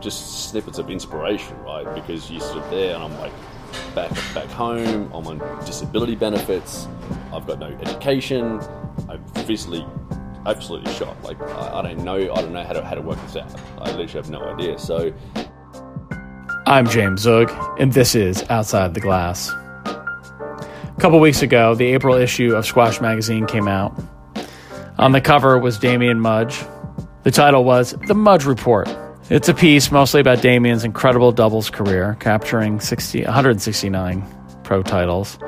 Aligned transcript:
just 0.00 0.50
snippets 0.50 0.78
of 0.78 0.90
inspiration, 0.90 1.60
right? 1.62 1.94
Because 1.94 2.30
you're 2.30 2.40
sort 2.40 2.64
of 2.64 2.70
there, 2.70 2.94
and 2.94 3.04
I'm 3.04 3.18
like 3.18 3.32
back 3.94 4.10
back 4.34 4.48
home. 4.48 5.10
I'm 5.12 5.26
on 5.26 5.64
disability 5.64 6.14
benefits. 6.14 6.88
I've 7.32 7.46
got 7.46 7.58
no 7.58 7.66
education. 7.66 8.60
I'm 9.08 9.24
physically 9.44 9.86
absolutely 10.46 10.92
shot. 10.94 11.22
Like 11.22 11.40
I, 11.40 11.78
I 11.78 11.82
don't 11.82 12.04
know. 12.04 12.16
I 12.16 12.40
don't 12.40 12.52
know 12.52 12.64
how 12.64 12.72
to 12.72 12.84
how 12.84 12.94
to 12.94 13.02
work 13.02 13.20
this 13.22 13.36
out. 13.36 13.54
I 13.78 13.90
literally 13.92 14.08
have 14.08 14.30
no 14.30 14.42
idea. 14.42 14.78
So 14.78 15.12
I'm 16.66 16.86
James 16.86 17.22
Zug, 17.22 17.50
and 17.78 17.92
this 17.92 18.14
is 18.14 18.44
Outside 18.48 18.94
the 18.94 19.00
Glass. 19.00 19.50
A 19.50 20.96
couple 20.98 21.18
weeks 21.20 21.42
ago, 21.42 21.74
the 21.74 21.86
April 21.86 22.14
issue 22.14 22.54
of 22.54 22.66
Squash 22.66 23.00
Magazine 23.00 23.46
came 23.46 23.68
out. 23.68 23.98
On 24.98 25.12
the 25.12 25.20
cover 25.20 25.58
was 25.58 25.78
Damien 25.78 26.20
Mudge. 26.20 26.62
The 27.22 27.30
title 27.30 27.64
was 27.64 27.92
The 28.06 28.14
Mudge 28.14 28.44
Report. 28.44 28.88
It's 29.30 29.48
a 29.48 29.54
piece 29.54 29.92
mostly 29.92 30.20
about 30.20 30.42
Damien's 30.42 30.82
incredible 30.82 31.30
doubles 31.30 31.70
career, 31.70 32.16
capturing 32.18 32.80
60, 32.80 33.22
169 33.22 34.24
pro 34.64 34.82
titles, 34.82 35.38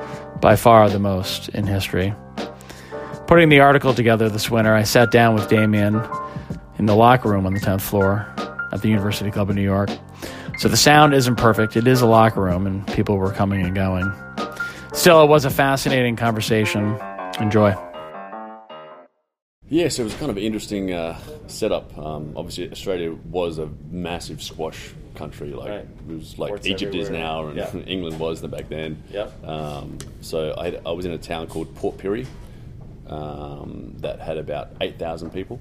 by 0.41 0.55
far 0.55 0.89
the 0.89 1.01
most 1.01 1.48
in 1.48 1.66
history. 1.66 2.15
Putting 3.27 3.48
the 3.48 3.59
article 3.59 3.92
together 3.92 4.29
this 4.29 4.48
winter, 4.48 4.73
I 4.73 4.84
sat 4.84 5.11
down 5.11 5.34
with 5.34 5.48
Damien 5.48 6.01
in 6.79 6.87
the 6.87 6.95
locker 6.95 7.29
room 7.29 7.45
on 7.45 7.55
the 7.55 7.61
10th 7.61 7.80
floor 7.80 8.33
at 8.73 8.83
the 8.83 8.89
University 8.89 9.33
Club 9.33 9.51
of 9.51 9.56
New 9.56 9.62
York. 9.62 9.91
So 10.59 10.69
the 10.69 10.77
sound 10.77 11.12
isn't 11.12 11.34
perfect. 11.34 11.77
It 11.77 11.89
is 11.89 12.03
a 12.03 12.06
locker 12.06 12.41
room, 12.41 12.69
and 12.69 12.87
people 12.87 13.19
were 13.19 13.33
coming 13.33 13.67
and 13.67 13.75
going. 13.75 14.12
Still, 14.92 15.25
it 15.25 15.27
was 15.27 15.45
a 15.45 15.51
fascinating 15.51 16.14
conversation. 16.14 16.97
Enjoy. 17.41 17.75
Yeah, 19.73 19.89
so 19.89 20.03
it 20.03 20.05
was 20.05 20.15
kind 20.17 20.31
of 20.31 20.37
an 20.37 20.43
interesting 20.43 20.93
uh, 20.93 21.19
setup. 21.47 21.97
Um, 21.97 22.35
obviously, 22.37 22.71
Australia 22.71 23.15
was 23.31 23.57
a 23.59 23.71
massive 23.91 24.43
squash 24.43 24.93
country. 25.15 25.55
Like 25.55 25.69
Right. 25.71 25.79
it 26.11 26.15
was 26.15 26.39
like 26.39 26.67
Egypt 26.67 26.95
is 26.95 27.09
now, 27.09 27.47
and 27.47 27.57
Yeah. 27.57 27.75
England 27.87 28.21
was 28.21 28.43
back 28.43 28.69
then. 28.69 29.03
Yep. 29.11 29.48
Um, 29.48 29.97
so 30.20 30.53
I, 30.59 30.79
I 30.84 30.92
was 30.92 31.06
in 31.06 31.12
a 31.12 31.17
town 31.19 31.47
called 31.47 31.75
Port 31.75 31.97
Pirie 31.97 32.27
um, 33.06 33.95
that 34.01 34.20
had 34.20 34.37
about 34.37 34.73
eight 34.83 34.98
thousand 34.98 35.31
people, 35.31 35.59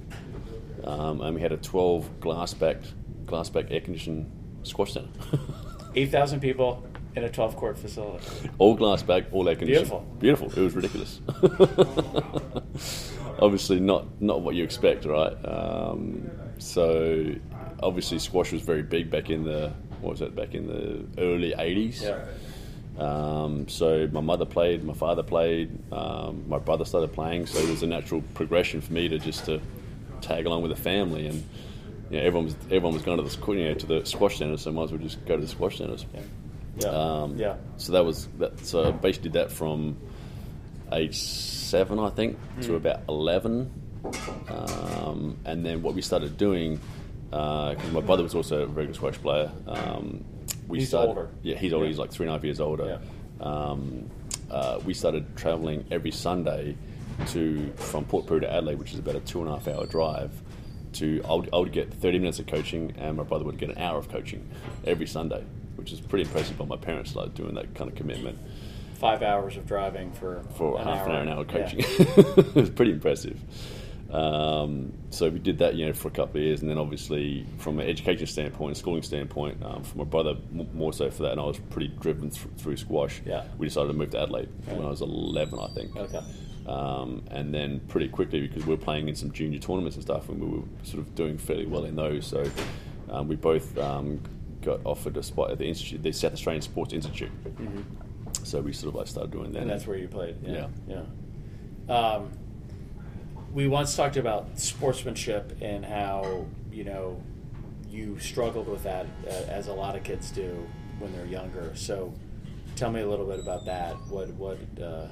um, 0.84 1.22
and 1.22 1.34
we 1.34 1.40
had 1.40 1.52
a 1.52 1.56
twelve 1.56 2.20
glass 2.20 2.52
backed 2.52 2.92
glass 3.24 3.48
back 3.48 3.70
air 3.70 3.80
conditioned 3.80 4.30
squash 4.62 4.92
centre. 4.92 5.08
8,000 5.94 6.40
people 6.40 6.82
in 7.16 7.24
a 7.24 7.28
12 7.28 7.54
court 7.56 7.76
facility. 7.78 8.48
all 8.58 8.74
glass 8.74 9.02
back, 9.02 9.24
all 9.32 9.46
air 9.46 9.54
conditioned. 9.56 9.90
Beautiful. 10.20 10.48
Beautiful. 10.48 10.52
It 10.58 10.64
was 10.64 10.74
ridiculous. 10.74 11.20
obviously, 13.42 13.80
not 13.80 14.20
not 14.22 14.40
what 14.40 14.54
you 14.54 14.64
expect, 14.64 15.04
right? 15.04 15.34
Um, 15.44 16.30
so, 16.58 17.34
obviously, 17.82 18.18
squash 18.18 18.52
was 18.52 18.62
very 18.62 18.82
big 18.82 19.10
back 19.10 19.28
in 19.28 19.44
the 19.44 19.72
what 20.00 20.10
was 20.10 20.20
that? 20.20 20.34
Back 20.34 20.54
in 20.54 20.66
the 20.66 21.22
early 21.22 21.52
'80s. 21.52 22.02
Yeah. 22.02 22.24
Um, 22.98 23.68
so 23.68 24.06
my 24.12 24.20
mother 24.20 24.44
played, 24.44 24.84
my 24.84 24.92
father 24.92 25.22
played, 25.22 25.70
um, 25.92 26.44
my 26.46 26.58
brother 26.58 26.84
started 26.84 27.12
playing. 27.12 27.46
So 27.46 27.58
it 27.58 27.68
was 27.68 27.82
a 27.82 27.86
natural 27.86 28.22
progression 28.34 28.80
for 28.80 28.92
me 28.92 29.08
to 29.08 29.18
just 29.18 29.46
to 29.46 29.60
tag 30.20 30.46
along 30.46 30.62
with 30.62 30.70
the 30.70 30.82
family, 30.82 31.26
and 31.26 31.42
you 32.10 32.18
know, 32.18 32.24
everyone 32.24 32.44
was 32.46 32.56
everyone 32.66 32.94
was 32.94 33.02
going 33.02 33.16
to 33.16 33.24
the 33.24 33.52
you 33.52 33.64
know, 33.64 33.74
to 33.74 33.86
the 33.86 34.04
squash 34.04 34.38
centre, 34.38 34.56
so 34.56 34.70
I 34.70 34.74
might 34.74 34.84
as 34.84 34.92
well 34.92 35.00
just 35.00 35.24
go 35.26 35.36
to 35.36 35.42
the 35.42 35.48
squash 35.48 35.78
centres. 35.78 36.06
Yeah. 36.78 36.88
Um, 36.88 37.36
yeah. 37.36 37.56
So 37.76 37.92
that 37.92 38.04
was 38.04 38.28
that. 38.38 38.64
So 38.64 38.88
I 38.88 38.90
basically 38.92 39.30
did 39.30 39.40
that 39.40 39.52
from 39.52 39.96
age 40.92 41.16
seven, 41.16 41.98
I 41.98 42.10
think, 42.10 42.38
Hmm. 42.38 42.60
to 42.62 42.74
about 42.76 43.00
eleven, 43.08 43.70
um, 44.48 45.36
and 45.44 45.64
then 45.64 45.82
what 45.82 45.94
we 45.94 46.02
started 46.02 46.36
doing, 46.36 46.80
because 47.30 47.92
my 47.92 48.00
brother 48.00 48.22
was 48.22 48.34
also 48.34 48.62
a 48.62 48.66
very 48.66 48.86
good 48.86 48.96
squash 48.96 49.16
player. 49.18 49.50
Um, 49.66 50.24
we 50.68 50.80
He's 50.80 50.88
started, 50.88 51.08
older. 51.10 51.28
Yeah, 51.42 51.56
he's 51.56 51.72
older. 51.72 51.84
Yeah. 51.86 51.90
He's 51.90 51.98
like 51.98 52.10
three 52.12 52.26
and 52.26 52.30
a 52.30 52.34
half 52.34 52.44
years 52.44 52.60
older. 52.60 53.00
Um, 53.40 54.10
uh, 54.50 54.80
we 54.84 54.94
started 54.94 55.24
traveling 55.36 55.84
every 55.90 56.10
Sunday 56.10 56.76
to 57.28 57.72
from 57.76 58.04
Port 58.04 58.26
Pirie 58.26 58.40
to 58.42 58.52
Adelaide, 58.52 58.78
which 58.78 58.92
is 58.92 58.98
about 58.98 59.16
a 59.16 59.20
two 59.20 59.40
and 59.40 59.48
a 59.48 59.52
half 59.52 59.68
hour 59.68 59.86
drive. 59.86 60.30
To 60.94 61.22
I 61.26 61.34
would, 61.34 61.48
I 61.54 61.58
would 61.58 61.72
get 61.72 61.92
thirty 61.92 62.18
minutes 62.18 62.38
of 62.38 62.46
coaching, 62.46 62.92
and 62.98 63.16
my 63.16 63.22
brother 63.22 63.44
would 63.44 63.58
get 63.58 63.70
an 63.70 63.78
hour 63.78 63.98
of 63.98 64.10
coaching 64.10 64.46
every 64.84 65.06
Sunday, 65.06 65.42
which 65.76 65.90
is 65.92 66.00
pretty 66.00 66.24
impressive. 66.24 66.58
But 66.58 66.68
my 66.68 66.76
parents 66.76 67.10
started 67.12 67.34
doing 67.34 67.54
that 67.54 67.74
kind 67.74 67.90
of 67.90 67.96
commitment 67.96 68.38
Five 69.02 69.22
hours 69.22 69.56
of 69.56 69.66
driving 69.66 70.12
for, 70.12 70.42
for 70.54 70.78
an 70.80 70.84
half 70.86 71.06
hour. 71.08 71.16
an 71.18 71.28
hour, 71.28 71.44
an 71.44 71.50
hour 71.50 71.58
Yeah. 71.58 71.64
coaching. 71.64 71.80
it 72.46 72.54
was 72.54 72.70
pretty 72.70 72.92
impressive. 72.92 73.38
Um, 74.10 74.92
so 75.10 75.28
we 75.28 75.38
did 75.40 75.58
that, 75.58 75.74
you 75.74 75.86
know, 75.86 75.92
for 75.92 76.08
a 76.08 76.10
couple 76.12 76.36
of 76.40 76.44
years, 76.44 76.60
and 76.60 76.70
then 76.70 76.78
obviously 76.78 77.44
from 77.58 77.80
an 77.80 77.88
education 77.88 78.26
standpoint, 78.26 78.76
a 78.76 78.78
schooling 78.78 79.02
standpoint, 79.02 79.60
um, 79.64 79.82
for 79.82 79.98
my 79.98 80.04
brother 80.04 80.36
m- 80.56 80.68
more 80.72 80.92
so 80.92 81.10
for 81.10 81.24
that, 81.24 81.32
and 81.32 81.40
I 81.40 81.44
was 81.44 81.58
pretty 81.58 81.88
driven 81.98 82.30
th- 82.30 82.46
through 82.58 82.76
squash. 82.76 83.20
Yeah. 83.26 83.44
we 83.58 83.66
decided 83.66 83.88
to 83.88 83.94
move 83.94 84.10
to 84.10 84.20
Adelaide 84.20 84.50
when 84.66 84.86
I 84.86 84.90
was 84.90 85.00
11, 85.00 85.58
I 85.58 85.66
think. 85.74 85.96
Okay. 85.96 86.20
Um, 86.66 87.24
and 87.32 87.52
then 87.52 87.80
pretty 87.88 88.06
quickly 88.08 88.46
because 88.46 88.64
we 88.66 88.70
were 88.74 88.80
playing 88.80 89.08
in 89.08 89.16
some 89.16 89.32
junior 89.32 89.58
tournaments 89.58 89.96
and 89.96 90.04
stuff, 90.04 90.28
and 90.28 90.40
we 90.40 90.58
were 90.58 90.64
sort 90.84 91.00
of 91.00 91.12
doing 91.16 91.38
fairly 91.38 91.66
well 91.66 91.84
in 91.86 91.96
those. 91.96 92.24
So 92.26 92.44
um, 93.10 93.26
we 93.26 93.34
both 93.34 93.76
um, 93.78 94.20
got 94.60 94.78
offered 94.84 95.16
a 95.16 95.22
spot 95.24 95.50
at 95.50 95.58
the 95.58 95.66
institute, 95.66 96.02
the 96.04 96.12
South 96.12 96.34
Australian 96.34 96.62
Sports 96.62 96.92
Institute. 96.92 97.30
So 98.44 98.60
we 98.60 98.72
sort 98.72 98.90
of 98.90 98.94
like 98.96 99.06
started 99.06 99.30
doing 99.30 99.52
that. 99.52 99.62
And 99.62 99.70
that's 99.70 99.86
where 99.86 99.96
you 99.96 100.08
played. 100.08 100.36
Yeah. 100.42 100.68
Yeah. 100.86 101.02
Yeah. 101.88 101.94
Um, 101.94 102.30
we 103.52 103.68
once 103.68 103.94
talked 103.94 104.16
about 104.16 104.58
sportsmanship 104.58 105.56
and 105.60 105.84
how, 105.84 106.46
you 106.72 106.84
know, 106.84 107.20
you 107.90 108.18
struggled 108.18 108.68
with 108.68 108.82
that 108.84 109.06
uh, 109.26 109.30
as 109.48 109.68
a 109.68 109.72
lot 109.72 109.94
of 109.94 110.02
kids 110.02 110.30
do 110.30 110.66
when 110.98 111.12
they're 111.12 111.26
younger. 111.26 111.72
So 111.74 112.14
tell 112.76 112.90
me 112.90 113.00
a 113.02 113.08
little 113.08 113.26
bit 113.26 113.38
about 113.38 113.66
that. 113.66 113.94
What, 114.08 114.28
what, 114.30 114.58
uh, 114.82 115.08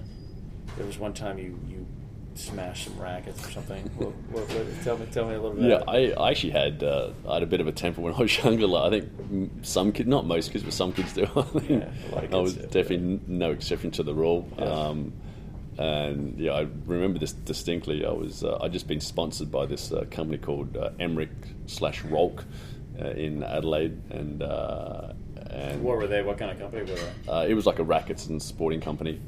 there 0.76 0.86
was 0.86 0.98
one 0.98 1.12
time 1.12 1.38
you, 1.38 1.58
you 1.68 1.86
smashed 2.34 2.84
some 2.84 2.98
rackets 2.98 3.46
or 3.46 3.50
something. 3.50 3.84
what, 3.96 4.14
what, 4.30 4.48
what, 4.48 4.82
tell 4.82 4.98
me, 4.98 5.06
tell 5.12 5.26
me 5.26 5.34
a 5.34 5.40
little 5.40 5.56
bit. 5.56 5.64
Yeah, 5.64 5.82
I, 5.86 6.12
I 6.12 6.30
actually 6.30 6.52
had 6.52 6.82
uh, 6.82 7.10
I 7.28 7.34
had 7.34 7.42
a 7.42 7.46
bit 7.46 7.60
of 7.60 7.66
a 7.66 7.72
temper 7.72 8.00
when 8.00 8.14
I 8.14 8.18
was 8.18 8.38
younger. 8.44 8.66
Like, 8.66 8.92
I 8.92 9.00
think 9.00 9.50
some 9.62 9.92
kids, 9.92 10.08
not 10.08 10.26
most 10.26 10.52
kids, 10.52 10.64
but 10.64 10.72
some 10.72 10.92
kids 10.92 11.12
do. 11.12 11.22
I, 11.36 11.42
think 11.42 11.70
Yeah, 11.70 11.90
lot 12.12 12.34
I 12.34 12.36
was 12.38 12.54
do, 12.54 12.62
definitely 12.62 12.96
n 12.96 13.20
no 13.26 13.50
exception 13.50 13.90
to 13.92 14.02
the 14.02 14.14
rule. 14.14 14.48
Yeah. 14.58 14.64
Um, 14.64 15.12
and 15.78 16.38
yeah, 16.38 16.52
I 16.52 16.66
remember 16.86 17.18
this 17.18 17.32
distinctly. 17.32 18.04
I 18.04 18.10
was 18.12 18.44
uh, 18.44 18.58
I'd 18.60 18.72
just 18.72 18.86
been 18.86 19.00
sponsored 19.00 19.50
by 19.50 19.66
this 19.66 19.92
uh, 19.92 20.04
company 20.10 20.38
called 20.38 20.76
uh, 20.76 20.90
Emmerich 20.98 21.30
slash 21.66 22.02
Rolk 22.04 22.44
uh, 23.00 23.08
in 23.10 23.42
Adelaide, 23.42 23.98
and 24.10 24.42
uh, 24.42 25.12
and 25.48 25.82
What 25.82 25.96
were 25.96 26.06
they? 26.06 26.22
What 26.22 26.38
kind 26.38 26.50
of 26.50 26.58
company 26.58 26.82
were 26.82 26.98
they? 26.98 27.32
uh, 27.32 27.44
it 27.44 27.54
was 27.54 27.66
like 27.66 27.78
a 27.78 27.84
rackets 27.84 28.26
and 28.26 28.42
sporting 28.42 28.80
company. 28.80 29.20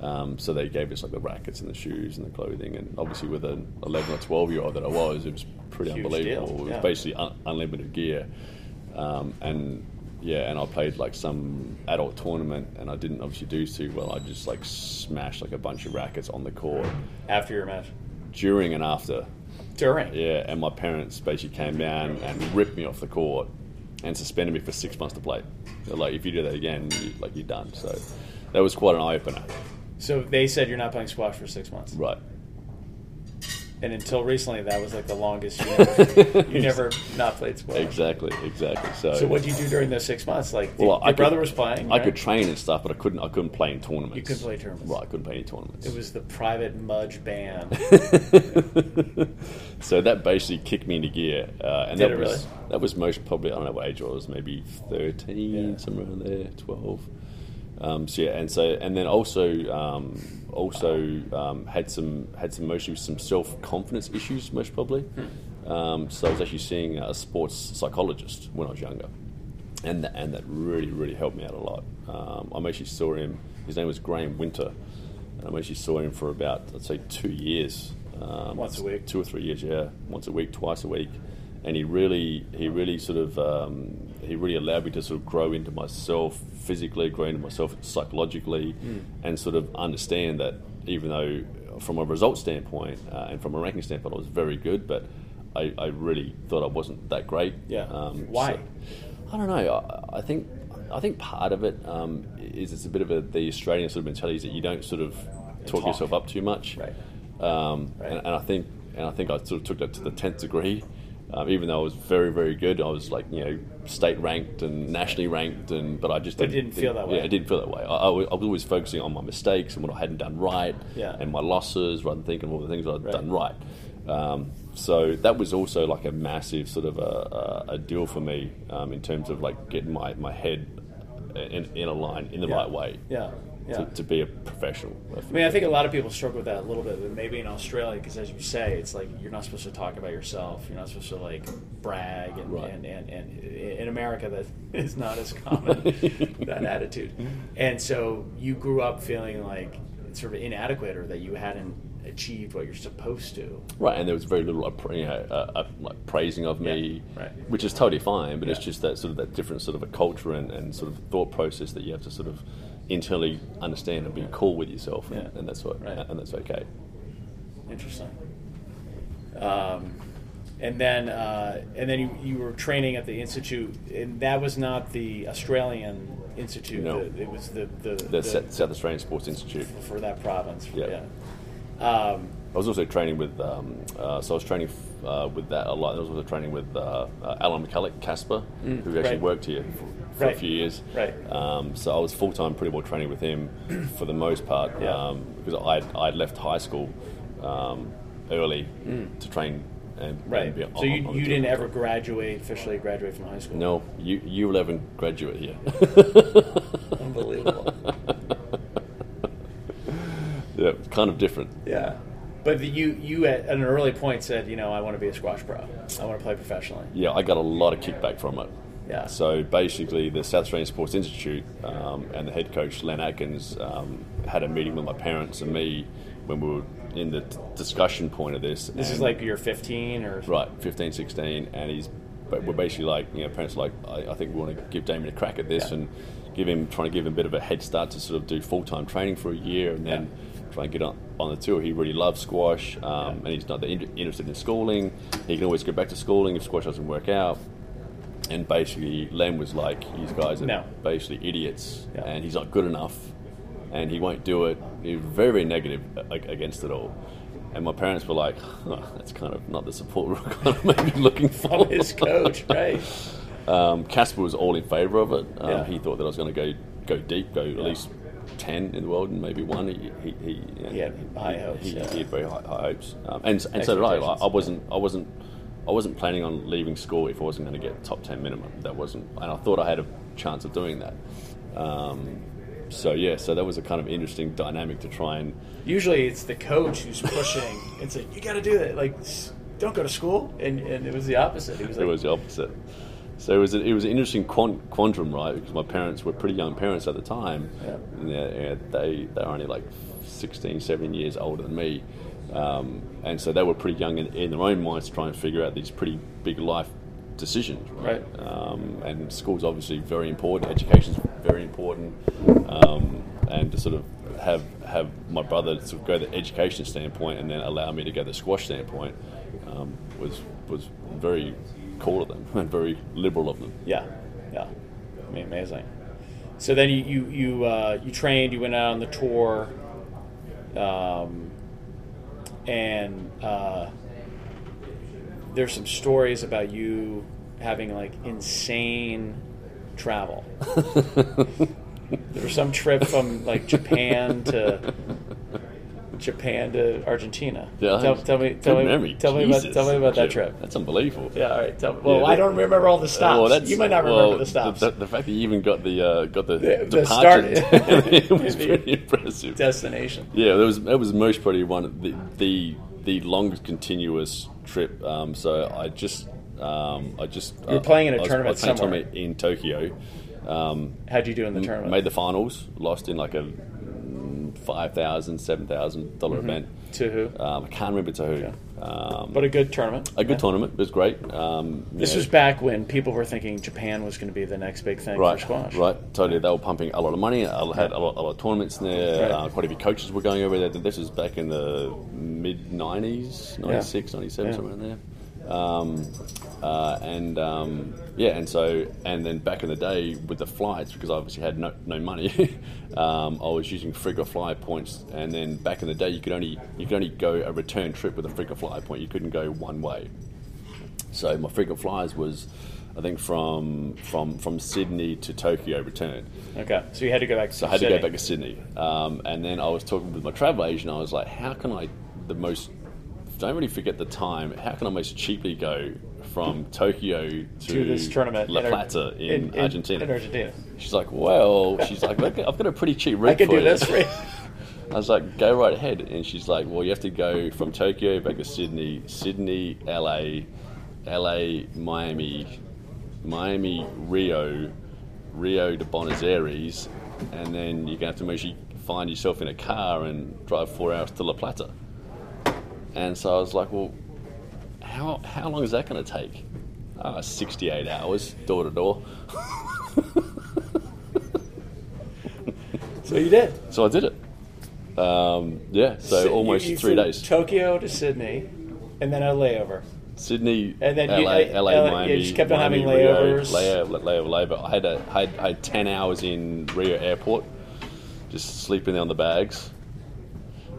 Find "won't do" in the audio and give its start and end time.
254.00-254.44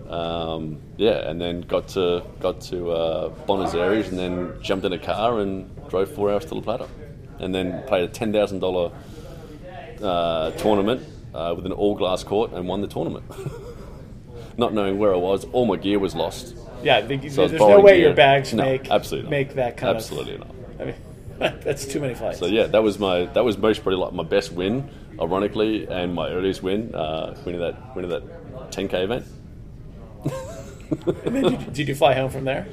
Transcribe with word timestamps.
Um, 0.10 0.80
yeah, 0.98 1.30
and 1.30 1.40
then 1.40 1.62
got 1.62 1.88
to 1.90 2.24
got 2.40 2.62
to 2.62 2.92
uh, 2.92 3.30
Buenos 3.46 3.76
Aires, 3.76 4.10
and 4.10 4.18
then 4.18 4.54
jumped 4.62 4.86
in 4.86 4.94
a 4.94 4.98
car 4.98 5.40
and 5.40 5.70
drove 5.88 6.12
four 6.12 6.32
hours 6.32 6.46
to 6.46 6.56
La 6.56 6.62
Plata, 6.62 6.88
and 7.40 7.54
then 7.54 7.84
played 7.84 8.04
a 8.04 8.08
ten 8.08 8.34
thousand 8.34 8.60
dollar 8.60 8.92
uh, 10.02 10.52
tournament 10.52 11.06
uh, 11.34 11.54
with 11.56 11.66
an 11.66 11.72
all 11.72 11.96
glass 11.96 12.24
court 12.24 12.52
and 12.54 12.68
won 12.68 12.82
the 12.82 12.88
tournament. 12.88 13.26
Not 14.58 14.74
knowing 14.74 14.98
where 14.98 15.14
I 15.14 15.18
was, 15.18 15.46
all 15.54 15.66
my 15.66 15.78
gear 15.78 16.00
was 16.00 16.16
lost. 16.16 16.56
Yeah, 16.84 17.02
the, 17.02 17.30
So 17.30 17.48
there's 17.48 17.60
no 17.60 17.80
way 17.80 17.98
gear. 17.98 18.08
your 18.08 18.14
bags 18.14 18.54
No, 18.54 18.64
make 18.64 18.90
absolutely 18.90 19.30
not. 19.30 19.32
make 19.32 19.54
that 19.56 19.78
kind 19.78 19.96
Absolutely 19.96 20.38
not. 20.38 20.56
I 20.80 20.86
mean, 20.86 20.96
that's 21.62 21.86
too 21.86 22.00
many 22.00 22.14
flights. 22.14 22.40
So 22.40 22.46
yeah, 22.46 22.68
that 22.68 22.82
was 22.82 23.00
my 23.00 23.26
that 23.26 23.44
was 23.44 23.58
most 23.58 23.84
probably 23.84 24.00
like 24.00 24.14
my 24.14 24.24
best 24.24 24.52
win, 24.54 24.90
ironically, 25.20 25.88
and 25.88 26.14
my 26.14 26.30
earliest 26.30 26.64
win, 26.64 26.94
uh, 26.96 27.36
winning 27.46 27.62
that 27.62 27.96
winning 27.96 28.10
that 28.12 28.72
10k 28.72 29.04
event. 29.04 29.26
And 31.26 31.36
then 31.36 31.44
did, 31.44 31.74
did 31.74 31.88
you 31.88 31.96
fly 31.96 32.14
home 32.14 32.30
from 32.30 32.46
there? 32.46 32.68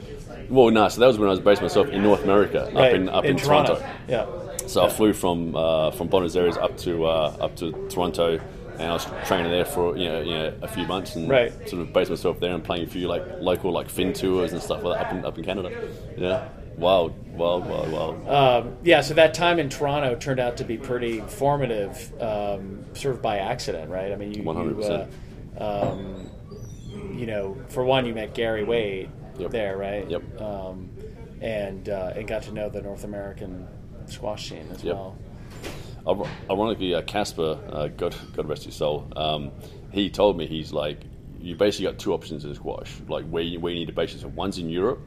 Well, 0.48 0.70
no, 0.70 0.88
so 0.88 1.00
that 1.00 1.06
was 1.06 1.18
when 1.18 1.28
I 1.28 1.32
was 1.32 1.40
based 1.40 1.60
myself 1.62 1.88
in 1.88 2.02
North 2.02 2.22
America, 2.24 2.66
up 2.74 2.92
in 2.94 3.08
up 3.08 3.24
in, 3.24 3.36
Toronto. 3.36 3.84
Yeah. 4.08 4.26
So 4.66 4.84
I 4.84 4.88
flew 4.88 5.12
from 5.12 5.54
uh, 5.56 5.90
from 5.92 6.08
Buenos 6.08 6.34
Aires 6.36 6.56
up 6.56 6.76
to 6.78 7.04
uh, 7.06 7.36
up 7.40 7.56
to 7.56 7.72
Toronto, 7.88 8.40
and 8.74 8.82
I 8.82 8.92
was 8.92 9.06
training 9.26 9.50
there 9.50 9.64
for 9.64 9.96
you 9.96 10.08
know, 10.08 10.20
you 10.20 10.34
know 10.34 10.54
a 10.62 10.68
few 10.68 10.86
months, 10.86 11.16
and 11.16 11.28
Right. 11.28 11.52
sort 11.68 11.82
of 11.82 11.92
based 11.92 12.10
myself 12.10 12.38
there 12.40 12.54
and 12.54 12.62
playing 12.64 12.84
a 12.84 12.86
few 12.86 13.08
like 13.08 13.24
local 13.40 13.72
like 13.72 13.88
fin 13.88 14.12
tours 14.12 14.52
and 14.52 14.62
stuff 14.62 14.82
like 14.82 14.98
that 14.98 15.06
up 15.06 15.12
in 15.12 15.24
up 15.24 15.38
in 15.38 15.44
Canada. 15.44 15.88
Yeah, 16.16 16.48
wild, 16.76 17.12
wild, 17.36 17.66
wild, 17.68 17.90
wild. 17.92 18.28
Um, 18.28 18.76
yeah, 18.84 19.00
so 19.00 19.14
that 19.14 19.34
time 19.34 19.58
in 19.58 19.68
Toronto 19.68 20.14
turned 20.16 20.40
out 20.40 20.56
to 20.58 20.64
be 20.64 20.76
pretty 20.78 21.20
formative, 21.22 22.12
um, 22.20 22.84
sort 22.94 23.14
of 23.16 23.22
by 23.22 23.38
accident, 23.38 23.90
right? 23.90 24.12
I 24.12 24.16
mean, 24.16 24.32
you, 24.32 24.42
you, 24.42 24.48
100%. 24.48 25.08
uh, 25.60 25.90
um, 25.92 26.30
you 27.16 27.26
know, 27.26 27.56
for 27.68 27.84
one, 27.84 28.06
you 28.06 28.14
met 28.14 28.34
Gary 28.34 28.64
Waite 28.64 29.10
Yep. 29.38 29.50
there, 29.50 29.76
right? 29.76 30.08
Yep. 30.08 30.40
Um, 30.40 30.90
and 31.40 31.88
uh, 31.88 32.14
and 32.16 32.26
got 32.26 32.42
to 32.44 32.52
know 32.52 32.68
the 32.70 32.80
North 32.80 33.04
American 33.04 33.66
squash 34.06 34.48
scene 34.48 34.66
as 34.72 34.82
Yep. 34.82 34.94
well. 34.94 35.16
Ironically, 36.48 36.94
uh, 36.94 37.02
Casper, 37.02 37.58
uh, 37.70 37.88
God, 37.88 38.14
God 38.34 38.48
rest 38.48 38.64
his 38.64 38.76
soul, 38.76 39.08
um, 39.16 39.50
he 39.90 40.08
told 40.08 40.36
me 40.38 40.46
he's 40.46 40.72
like, 40.72 41.00
you 41.40 41.56
basically 41.56 41.86
got 41.86 41.98
two 41.98 42.12
options 42.14 42.44
in 42.44 42.54
squash, 42.54 42.92
like 43.08 43.26
where 43.28 43.42
you, 43.42 43.58
where 43.60 43.72
you 43.72 43.80
need 43.80 43.86
to 43.86 43.92
base 43.92 44.12
yourself. 44.12 44.32
One's 44.34 44.58
in 44.58 44.68
Europe, 44.68 45.00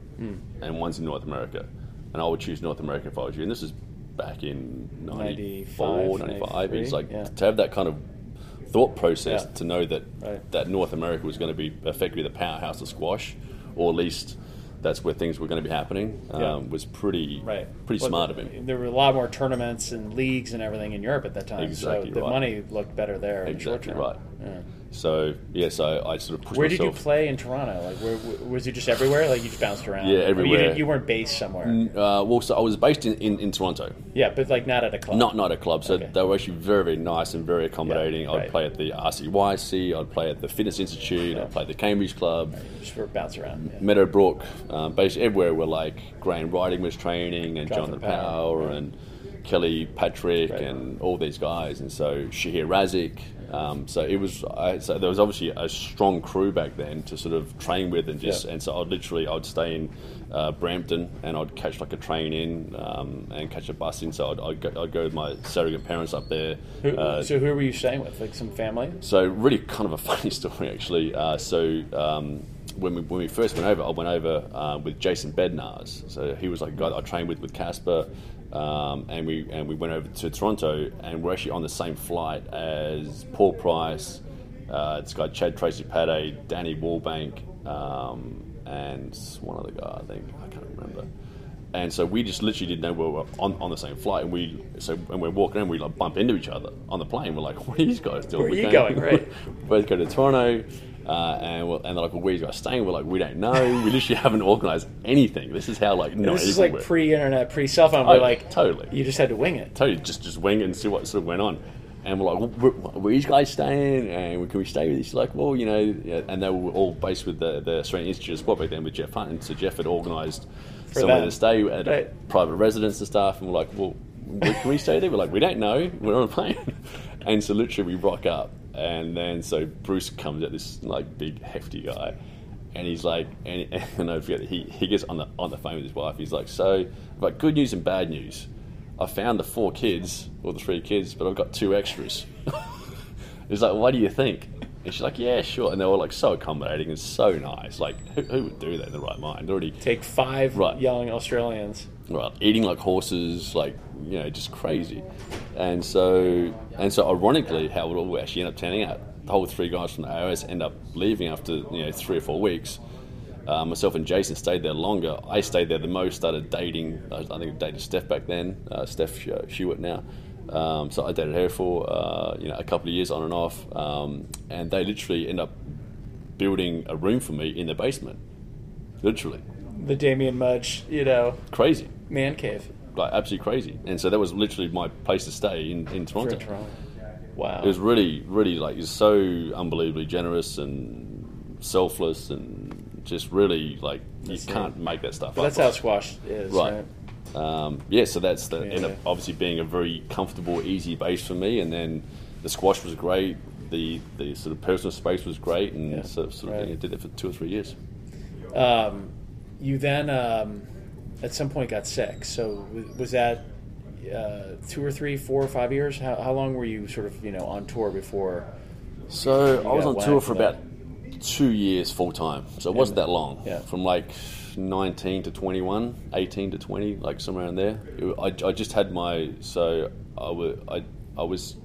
and 0.62 0.80
one's 0.80 1.00
in 1.00 1.06
North 1.06 1.24
America, 1.24 1.66
and 2.14 2.22
I 2.22 2.26
would 2.26 2.40
choose 2.42 2.62
North 2.62 2.82
America 2.82 3.08
if 3.08 3.18
I 3.18 3.24
was 3.24 3.36
you. 3.38 3.44
And 3.44 3.52
this 3.52 3.64
is 3.64 3.72
back 4.18 4.44
in 4.44 4.90
94, 5.02 6.20
95, 6.20 6.28
95. 6.28 6.74
It's 6.74 6.92
like 6.92 7.10
yeah. 7.10 7.24
to 7.24 7.46
have 7.46 7.58
that 7.58 7.72
kind 7.72 7.88
of 7.88 7.96
thought 8.70 8.96
process 8.96 9.44
Yeah. 9.46 9.52
to 9.56 9.64
know 9.64 9.86
that 9.86 10.04
Right. 10.22 10.52
that 10.52 10.68
North 10.70 10.94
America 10.94 11.26
was 11.26 11.38
going 11.38 11.50
to 11.52 11.58
be 11.58 11.74
effectively 11.86 12.24
the 12.24 12.30
powerhouse 12.30 12.82
of 12.82 12.88
squash, 12.88 13.36
or 13.76 13.90
at 13.90 13.96
least 13.96 14.38
that's 14.82 15.04
where 15.04 15.14
things 15.14 15.40
were 15.40 15.48
going 15.48 15.62
to 15.62 15.68
be 15.68 15.74
happening. 15.74 16.22
Um, 16.32 16.42
Yeah. 16.42 16.56
Was 16.70 16.86
pretty 16.86 17.42
Right. 17.44 17.68
pretty 17.86 18.02
Well, 18.02 18.10
smart 18.10 18.30
of 18.32 18.38
him. 18.38 18.66
There 18.66 18.78
were 18.78 18.86
a 18.86 18.92
lot 18.92 19.14
more 19.14 19.28
tournaments 19.28 19.92
and 19.92 20.14
leagues 20.14 20.54
and 20.54 20.64
everything 20.64 20.94
in 20.94 21.04
Europe 21.04 21.26
at 21.26 21.34
that 21.34 21.48
time. 21.48 21.64
Exactly 21.64 22.10
so 22.14 22.20
the 22.20 22.22
money 22.22 22.64
looked 22.70 22.96
better 22.96 23.18
there. 23.18 23.46
the 23.46 23.52
Exactly 23.52 23.92
term. 23.92 24.02
right. 24.02 24.16
Yeah. 24.42 24.60
So 24.92 25.36
yeah, 25.54 25.70
so 25.70 26.04
I 26.04 26.18
sort 26.18 26.40
of 26.40 26.46
pushed 26.46 26.58
Where 26.58 26.68
did 26.68 26.80
you 26.80 26.92
play 26.92 27.28
in 27.28 27.38
Toronto? 27.38 27.80
Like, 27.84 27.98
where, 27.98 28.18
was 28.50 28.66
you 28.66 28.74
just 28.74 28.90
everywhere? 28.90 29.30
Like, 29.30 29.44
you 29.44 29.50
just 29.50 29.62
bounced 29.62 29.88
around? 29.88 30.08
Yeah, 30.08 30.16
Or 30.16 30.20
You, 30.20 30.26
everywhere. 30.26 30.76
you 30.76 30.88
weren't 30.88 31.06
based 31.06 31.38
somewhere. 31.38 31.68
Uh, 31.96 32.24
well, 32.24 32.42
so 32.42 32.56
I 32.56 32.60
was 32.60 32.76
based 32.76 33.06
in, 33.06 33.14
in, 33.16 33.40
in 33.40 33.52
Toronto, 33.52 33.94
Yeah, 34.16 34.32
but 34.32 34.50
like 34.50 34.66
not 34.66 34.84
at 34.84 34.96
a 34.96 35.00
club. 35.00 35.18
not 35.18 35.36
not 35.36 35.52
a 35.52 35.58
club. 35.58 35.84
So 35.84 35.94
Okay. 35.94 36.10
they 36.12 36.24
were 36.24 36.34
actually 36.36 36.56
very 36.58 36.84
very 36.84 36.98
nice 36.98 37.36
and 37.36 37.46
very 37.46 37.66
accommodating. 37.66 38.22
Yeah, 38.24 38.32
I'd 38.32 38.38
right. 38.38 38.50
play 38.52 38.66
at 38.66 38.78
the 38.78 38.92
RCYC, 38.92 39.96
I'd 39.96 40.12
play 40.12 40.32
at 40.32 40.42
the 40.42 40.48
Fitness 40.48 40.80
Institute, 40.80 41.38
I'd 41.38 41.52
play 41.52 41.62
at 41.62 41.68
the 41.68 41.74
Cambridge 41.76 42.16
Club, 42.16 42.56
just 42.80 42.94
for 42.94 43.06
bounce 43.06 43.38
around. 43.38 43.70
Yeah. 43.74 43.80
Meadowbrook, 43.82 44.44
um, 44.72 44.94
basically 44.94 45.26
everywhere 45.28 45.54
where 45.54 45.68
like 45.68 46.20
Graham 46.20 46.50
Riding 46.50 46.82
was 46.82 46.96
training 46.96 47.60
and 47.60 47.68
Jonathan 47.70 48.00
Jonathan 48.02 48.10
Power, 48.10 48.58
Power 48.60 48.70
and 48.72 48.98
Kelly 49.44 49.86
Patrick 49.86 50.50
Right. 50.52 50.62
and 50.62 51.00
all 51.00 51.18
these 51.18 51.38
guys, 51.38 51.80
and 51.80 51.92
so 51.92 52.26
Shahier 52.30 52.68
Razik. 52.68 53.20
Um, 53.52 53.88
so 53.88 54.02
it 54.02 54.18
was. 54.18 54.44
I, 54.46 54.80
so 54.80 54.98
there 54.98 55.10
was 55.10 55.20
obviously 55.20 55.52
a 55.56 55.68
strong 55.70 56.22
crew 56.22 56.52
back 56.52 56.76
then 56.78 57.04
to 57.04 57.18
sort 57.18 57.34
of 57.34 57.58
train 57.60 57.90
with, 57.90 58.08
and 58.10 58.20
just 58.20 58.46
Yeah. 58.46 58.52
and 58.52 58.64
so 58.64 58.80
I'd 58.82 58.88
literally 58.88 59.28
I'd 59.28 59.46
stay 59.46 59.76
in 59.76 59.90
uh, 60.32 60.52
Brampton 60.52 61.10
and 61.24 61.36
I'd 61.36 61.56
catch 61.56 61.80
like 61.80 61.92
a 61.94 61.98
train 61.98 62.34
in 62.34 62.76
um, 62.78 63.28
and 63.32 63.50
catch 63.50 63.70
a 63.70 63.74
bus 63.74 64.02
in. 64.04 64.12
So 64.12 64.32
I'd, 64.32 64.40
I'd, 64.40 64.62
go, 64.62 64.84
I'd 64.84 64.92
go 64.92 65.04
with 65.06 65.14
my 65.14 65.36
surrogate 65.44 65.86
parents 65.86 66.14
up 66.14 66.30
there. 66.30 66.56
Who, 66.84 66.96
Uh, 66.98 67.24
so 67.24 67.40
who 67.40 67.54
were 67.56 67.62
you 67.62 67.74
staying 67.74 68.02
with? 68.02 68.20
Like 68.22 68.36
some 68.36 68.52
family? 68.52 68.92
so 69.02 69.26
really, 69.26 69.60
kind 69.60 69.86
of 69.86 69.94
a 69.94 69.98
funny 70.16 70.30
story 70.30 70.70
actually. 70.70 71.16
Uh, 71.16 71.38
so 71.38 71.84
um, 71.94 72.46
when 72.76 72.94
we 72.96 73.02
when 73.02 73.20
we 73.20 73.28
first 73.28 73.56
went 73.56 73.66
over, 73.68 73.82
I 73.84 73.90
went 73.90 74.10
over 74.10 74.48
uh, 74.54 74.78
with 74.78 75.00
Jason 75.00 75.34
Bednars. 75.34 76.10
So 76.12 76.36
he 76.36 76.48
was 76.48 76.62
like 76.62 76.74
a 76.74 76.76
guy 76.76 76.90
that 76.90 76.96
I 76.96 77.02
trained 77.02 77.28
with 77.28 77.40
with 77.40 77.54
Casper, 77.54 78.08
um, 78.54 79.06
and 79.10 79.26
we 79.28 79.48
and 79.52 79.68
we 79.68 79.76
went 79.76 79.94
over 79.94 80.08
to 80.08 80.30
Toronto, 80.30 80.92
and 81.04 81.22
we're 81.22 81.34
actually 81.34 81.52
on 81.52 81.62
the 81.62 81.70
same 81.70 81.96
flight 81.96 82.48
as 82.48 83.26
Paul 83.34 83.54
Price, 83.54 84.22
uh, 84.70 85.02
this 85.02 85.14
guy 85.14 85.28
Chad 85.28 85.58
Tracy 85.58 85.84
Pate, 85.84 86.48
Danny 86.48 86.76
Wallbank, 86.76 87.68
um, 87.68 88.44
and 88.66 89.16
one 89.42 89.60
other 89.60 89.72
guy 89.72 90.02
I 90.02 90.06
think 90.06 90.26
I 90.44 90.48
can't 90.48 90.66
remember. 90.76 91.06
And 91.72 91.94
so 91.94 92.04
we 92.04 92.24
just 92.24 92.42
literally 92.42 92.66
didn't 92.66 92.82
know 92.82 92.94
we 92.94 93.12
were 93.12 93.26
on, 93.38 93.56
on 93.62 93.70
the 93.70 93.78
same 93.78 93.96
flight, 93.96 94.24
and 94.24 94.32
we 94.32 94.64
so 94.80 94.96
when 94.96 95.20
we're 95.20 95.30
walking 95.30 95.58
around, 95.58 95.70
we 95.70 95.78
like 95.78 95.96
bump 95.96 96.18
into 96.18 96.36
each 96.36 96.50
other 96.50 96.72
on 96.88 96.98
the 96.98 97.06
plane. 97.06 97.36
We're 97.36 97.44
like, 97.44 97.68
"What 97.68 97.80
are 97.80 97.86
these 97.86 98.00
guys 98.00 98.26
doing?" 98.26 98.44
Where 98.44 98.50
are 98.50 98.52
We 98.52 98.66
you 98.66 98.72
going, 98.72 99.00
right? 99.00 99.32
both 99.68 99.86
go 99.86 99.96
to 99.96 100.06
Toronto, 100.08 100.64
uh, 101.10 101.40
and 101.42 101.68
we're, 101.68 101.76
and 101.78 101.86
they're 101.86 101.94
like, 101.96 102.14
"Well, 102.14 102.22
where 102.22 102.34
you 102.34 102.40
guys 102.46 102.58
staying?" 102.58 102.86
We're 102.86 102.92
like, 102.92 103.06
"We 103.06 103.20
don't 103.20 103.38
know. 103.38 103.52
We 103.84 103.90
literally 103.92 104.16
haven't 104.22 104.42
organised 104.42 104.88
anything. 105.06 105.52
This 105.54 105.68
is 105.70 105.78
how 105.78 105.96
like 105.96 106.12
This 106.12 106.20
naive 106.22 106.40
is 106.42 106.58
we 106.58 106.64
like 106.64 106.74
were. 106.74 106.82
pre-internet, 106.82 107.50
pre-cell 107.52 107.90
phone. 107.90 108.06
Where 108.06 108.18
Oh, 108.18 108.22
like 108.22 108.50
totally. 108.52 108.88
you 108.96 109.04
just 109.04 109.18
had 109.18 109.30
to 109.30 109.36
wing 109.36 109.56
it. 109.56 109.76
Totally, 109.76 109.98
just 110.00 110.24
just 110.24 110.38
wing 110.38 110.62
it 110.62 110.66
and 110.66 110.76
see 110.76 110.88
what 110.88 111.08
sort 111.08 111.22
of 111.24 111.28
went 111.28 111.42
on. 111.42 111.58
And 112.06 112.18
we're 112.20 112.34
like, 112.34 112.52
where, 112.58 112.72
where 112.72 113.14
you 113.14 113.22
guys 113.22 113.52
staying? 113.52 114.10
And 114.10 114.50
can 114.50 114.58
we 114.60 114.66
stay 114.66 114.88
with 114.88 114.98
you? 114.98 115.04
She's 115.04 115.14
like, 115.14 115.36
well, 115.36 115.54
you 115.56 115.66
know, 115.66 116.24
and 116.30 116.42
they 116.42 116.50
were 116.50 116.72
all 116.72 116.94
based 116.94 117.26
with 117.26 117.40
the, 117.40 117.60
the 117.60 117.80
Australian 117.80 118.08
Institute 118.08 118.34
of 118.36 118.40
Sport 118.40 118.60
back 118.60 118.70
then 118.70 118.86
with 118.86 118.94
Geoff 118.94 119.14
Hunt. 119.14 119.30
And 119.32 119.44
so 119.44 119.54
Geoff 119.54 119.76
had 119.76 119.86
organised 119.86 120.48
somewhere 120.94 121.18
them. 121.20 121.28
to 121.28 121.32
stay 121.32 121.68
at 121.70 121.88
Right. 121.88 122.30
private 122.30 122.56
residence 122.56 123.00
and 123.00 123.08
stuff. 123.08 123.42
And 123.42 123.50
we're 123.52 123.60
like, 123.60 123.70
well, 123.76 123.96
can 124.42 124.70
we 124.70 124.78
stay 124.78 125.00
there? 125.02 125.12
We're 125.12 125.18
like, 125.18 125.32
we 125.34 125.42
don't 125.42 125.58
know. 125.60 125.92
We're 126.00 126.16
on 126.16 126.24
a 126.24 126.28
plane. 126.28 126.58
and 127.26 127.44
so 127.44 127.54
literally 127.54 127.96
we 127.96 128.02
rock 128.02 128.26
up. 128.26 128.52
And 128.74 129.16
then 129.18 129.42
so 129.44 129.66
Bruce 129.66 130.10
comes 130.10 130.44
out, 130.44 130.52
this 130.52 130.82
like 130.84 131.18
big, 131.18 131.42
hefty 131.42 131.82
guy. 131.82 132.16
And 132.76 132.86
he's 132.88 133.04
like, 133.04 133.28
and, 133.46 133.68
and 133.98 134.12
I 134.12 134.20
forget, 134.20 134.42
he, 134.42 134.62
he 134.64 134.88
gets 134.88 135.04
on 135.06 135.18
the 135.18 135.28
on 135.40 135.50
the 135.50 135.58
phone 135.58 135.76
with 135.76 135.84
his 135.86 135.96
wife. 135.96 136.18
He's 136.18 136.32
like, 136.32 136.48
so, 136.48 136.86
like, 137.20 137.38
good 137.40 137.56
news 137.56 137.74
and 137.74 137.84
bad 137.84 138.10
news. 138.10 138.48
I 139.00 139.08
found 139.08 139.40
the 139.40 139.44
four 139.44 139.72
kids, 139.72 140.30
or 140.44 140.54
the 140.54 140.60
three 140.60 140.82
kids, 140.82 141.14
but 141.14 141.28
I've 141.28 141.36
got 141.36 141.54
two 141.54 141.74
extras. 141.76 142.26
He's 143.50 143.62
like, 143.62 143.74
what 143.74 143.92
do 143.92 143.98
you 143.98 144.10
think? 144.10 144.48
And 144.86 144.94
she's 144.94 145.02
like, 145.02 145.18
yeah, 145.18 145.42
sure. 145.42 145.72
And 145.72 145.82
they 145.82 145.86
were 145.86 145.96
like 145.98 146.12
so 146.14 146.34
accommodating 146.34 146.90
and 146.90 147.00
so 147.00 147.32
nice. 147.32 147.80
Like, 147.80 147.96
who, 148.10 148.22
who 148.22 148.44
would 148.44 148.60
do 148.60 148.78
that 148.78 148.88
in 148.88 148.94
the 148.94 149.00
right 149.00 149.20
mind? 149.20 149.50
Already, 149.50 149.72
Take 149.72 150.04
five 150.04 150.58
Right. 150.58 150.80
young 150.80 151.10
Australians. 151.10 151.88
right, 152.10 152.32
eating 152.42 152.64
like 152.64 152.78
horses, 152.78 153.56
like 153.56 153.76
you 154.04 154.20
know, 154.20 154.30
just 154.30 154.52
crazy. 154.52 155.02
And 155.60 155.84
so, 155.84 156.54
and 156.78 156.92
so, 156.92 157.10
ironically, 157.10 157.68
how 157.68 157.92
it 157.92 157.96
all 157.96 158.18
actually 158.18 158.44
ended 158.44 158.56
up 158.56 158.60
turning 158.60 158.84
out. 158.84 159.02
The 159.26 159.34
whole 159.34 159.46
three 159.46 159.68
guys 159.68 159.94
from 159.94 160.04
the 160.04 160.10
AIS 160.10 160.46
end 160.46 160.64
up 160.64 160.74
leaving 160.96 161.28
after 161.28 161.52
you 161.52 161.86
know 161.86 161.92
three 161.92 162.18
or 162.18 162.22
four 162.22 162.40
weeks. 162.40 162.80
Uh, 163.46 163.66
myself 163.66 163.96
and 163.96 164.06
Jason 164.06 164.36
stayed 164.36 164.64
there 164.64 164.74
longer. 164.74 165.18
I 165.28 165.42
stayed 165.42 165.68
there 165.68 165.78
the 165.78 165.88
most. 165.88 166.16
Started 166.16 166.50
dating. 166.50 167.04
I 167.12 167.18
I 167.18 167.38
think 167.40 167.56
I 167.56 167.58
dated 167.58 167.82
Steph 167.82 168.08
back 168.08 168.26
then. 168.26 168.66
Uh, 168.72 168.86
Steph 168.86 169.20
Shewitt 169.20 169.80
now. 169.80 170.04
Um, 170.48 170.90
so 170.92 171.06
I 171.06 171.12
dated 171.12 171.36
her 171.36 171.50
for 171.50 171.88
uh, 171.92 172.38
you 172.40 172.48
know 172.48 172.56
a 172.58 172.64
couple 172.64 172.88
of 172.88 172.94
years 172.94 173.12
on 173.12 173.24
and 173.24 173.34
off, 173.34 173.66
um, 173.76 174.28
and 174.50 174.72
they 174.72 174.86
literally 174.86 175.28
end 175.28 175.42
up 175.42 175.52
building 176.38 176.86
a 176.88 176.96
room 176.96 177.20
for 177.20 177.34
me 177.34 177.50
in 177.50 177.68
the 177.68 177.76
basement. 177.76 178.18
Literally 179.04 179.42
The 179.86 179.96
Damien 179.96 180.38
Mudge, 180.38 180.86
you 180.90 181.04
know, 181.04 181.36
crazy 181.52 181.90
man 182.10 182.36
cave 182.36 182.70
like 182.96 183.12
absolutely 183.14 183.44
crazy. 183.44 183.80
And 183.86 184.00
so 184.00 184.10
that 184.10 184.20
was 184.20 184.34
literally 184.34 184.70
my 184.70 184.88
place 184.90 185.26
to 185.26 185.32
stay 185.32 185.72
in, 185.72 185.88
in 185.90 186.06
for 186.06 186.14
Toronto. 186.28 186.36
Toronto. 186.38 186.70
Wow. 187.36 187.62
It 187.64 187.68
was 187.68 187.80
really, 187.80 188.22
really 188.28 188.56
like 188.56 188.76
he's 188.76 188.90
so 188.90 189.14
unbelievably 189.56 190.06
generous 190.08 190.58
and 190.58 191.58
selfless 191.62 192.30
and 192.30 193.02
just 193.06 193.32
really 193.32 193.78
like 193.82 194.02
you 194.24 194.30
That's 194.30 194.46
can't 194.46 194.78
make 194.78 195.02
that 195.04 195.14
stuff 195.16 195.36
But 195.36 195.42
up. 195.42 195.46
that's 195.54 195.58
how 195.58 195.72
squash 195.72 196.18
is, 196.28 196.52
right? 196.52 196.84
Right. 197.36 197.36
Um, 197.36 197.80
yeah, 197.90 198.06
so 198.06 198.20
that's 198.20 198.48
the 198.50 198.60
Yeah, 198.66 198.74
end 198.74 198.86
up 198.86 198.92
obviously 199.06 199.34
being 199.34 199.60
a 199.60 199.64
very 199.64 200.04
comfortable, 200.10 200.62
easy 200.62 200.96
base 200.96 201.26
for 201.26 201.36
me. 201.36 201.60
And 201.60 201.72
then 201.72 202.04
the 202.44 202.50
squash 202.50 202.84
was 202.84 202.96
great. 202.96 203.38
The 203.70 204.02
the 204.18 204.34
sort 204.36 204.56
of 204.56 204.62
personal 204.62 204.92
space 204.92 205.26
was 205.26 205.38
great, 205.38 205.74
and 205.74 205.92
Yeah, 205.92 206.02
so 206.02 206.30
sort 206.30 206.54
of 206.54 206.60
right. 206.60 206.70
yeah, 206.70 206.76
did 206.76 206.92
it 206.92 207.02
for 207.02 207.08
two 207.10 207.30
or 207.30 207.34
three 207.34 207.50
years. 207.50 207.76
Um, 208.56 209.10
you 209.62 209.78
then, 209.78 210.10
um, 210.10 210.64
at 211.24 211.34
some 211.34 211.50
point, 211.50 211.70
got 211.70 211.86
sick. 211.88 212.26
So 212.26 212.66
was 212.98 213.12
that 213.12 213.46
uh, 214.14 214.56
two 214.68 214.84
or 214.84 214.92
three, 214.92 215.18
four 215.18 215.44
or 215.44 215.48
five 215.48 215.72
years? 215.74 215.98
How, 216.00 216.16
how 216.16 216.32
long 216.34 216.54
were 216.54 216.66
you 216.66 216.88
sort 216.88 217.06
of, 217.08 217.24
you 217.24 217.32
know, 217.32 217.46
on 217.46 217.66
tour 217.66 217.90
before? 217.92 218.46
So 219.10 219.60
I 219.70 219.74
was 219.74 219.86
on 219.86 220.00
tour 220.04 220.22
for 220.22 220.34
about 220.34 220.58
two 221.22 221.50
years 221.52 221.92
full 221.92 222.12
time. 222.12 222.46
So 222.60 222.70
it 222.70 222.76
wasn't 222.76 222.98
that 222.98 223.10
long. 223.10 223.42
Yeah. 223.46 223.60
From 223.60 223.84
like 223.84 224.10
19 224.56 225.24
to 225.24 225.32
21, 225.32 225.96
18 226.14 226.52
to 226.52 226.58
20, 226.58 226.96
like 226.98 227.20
somewhere 227.20 227.46
around 227.46 227.56
there. 227.56 227.80
It- 227.98 228.16
I, 228.44 228.48
I 228.48 228.52
just 228.52 228.74
had 228.74 228.92
my, 228.92 229.32
so 229.42 229.92
I 230.18 230.32
wa- 230.32 230.56
I, 230.68 230.84
I 231.18 231.24
was 231.24 231.56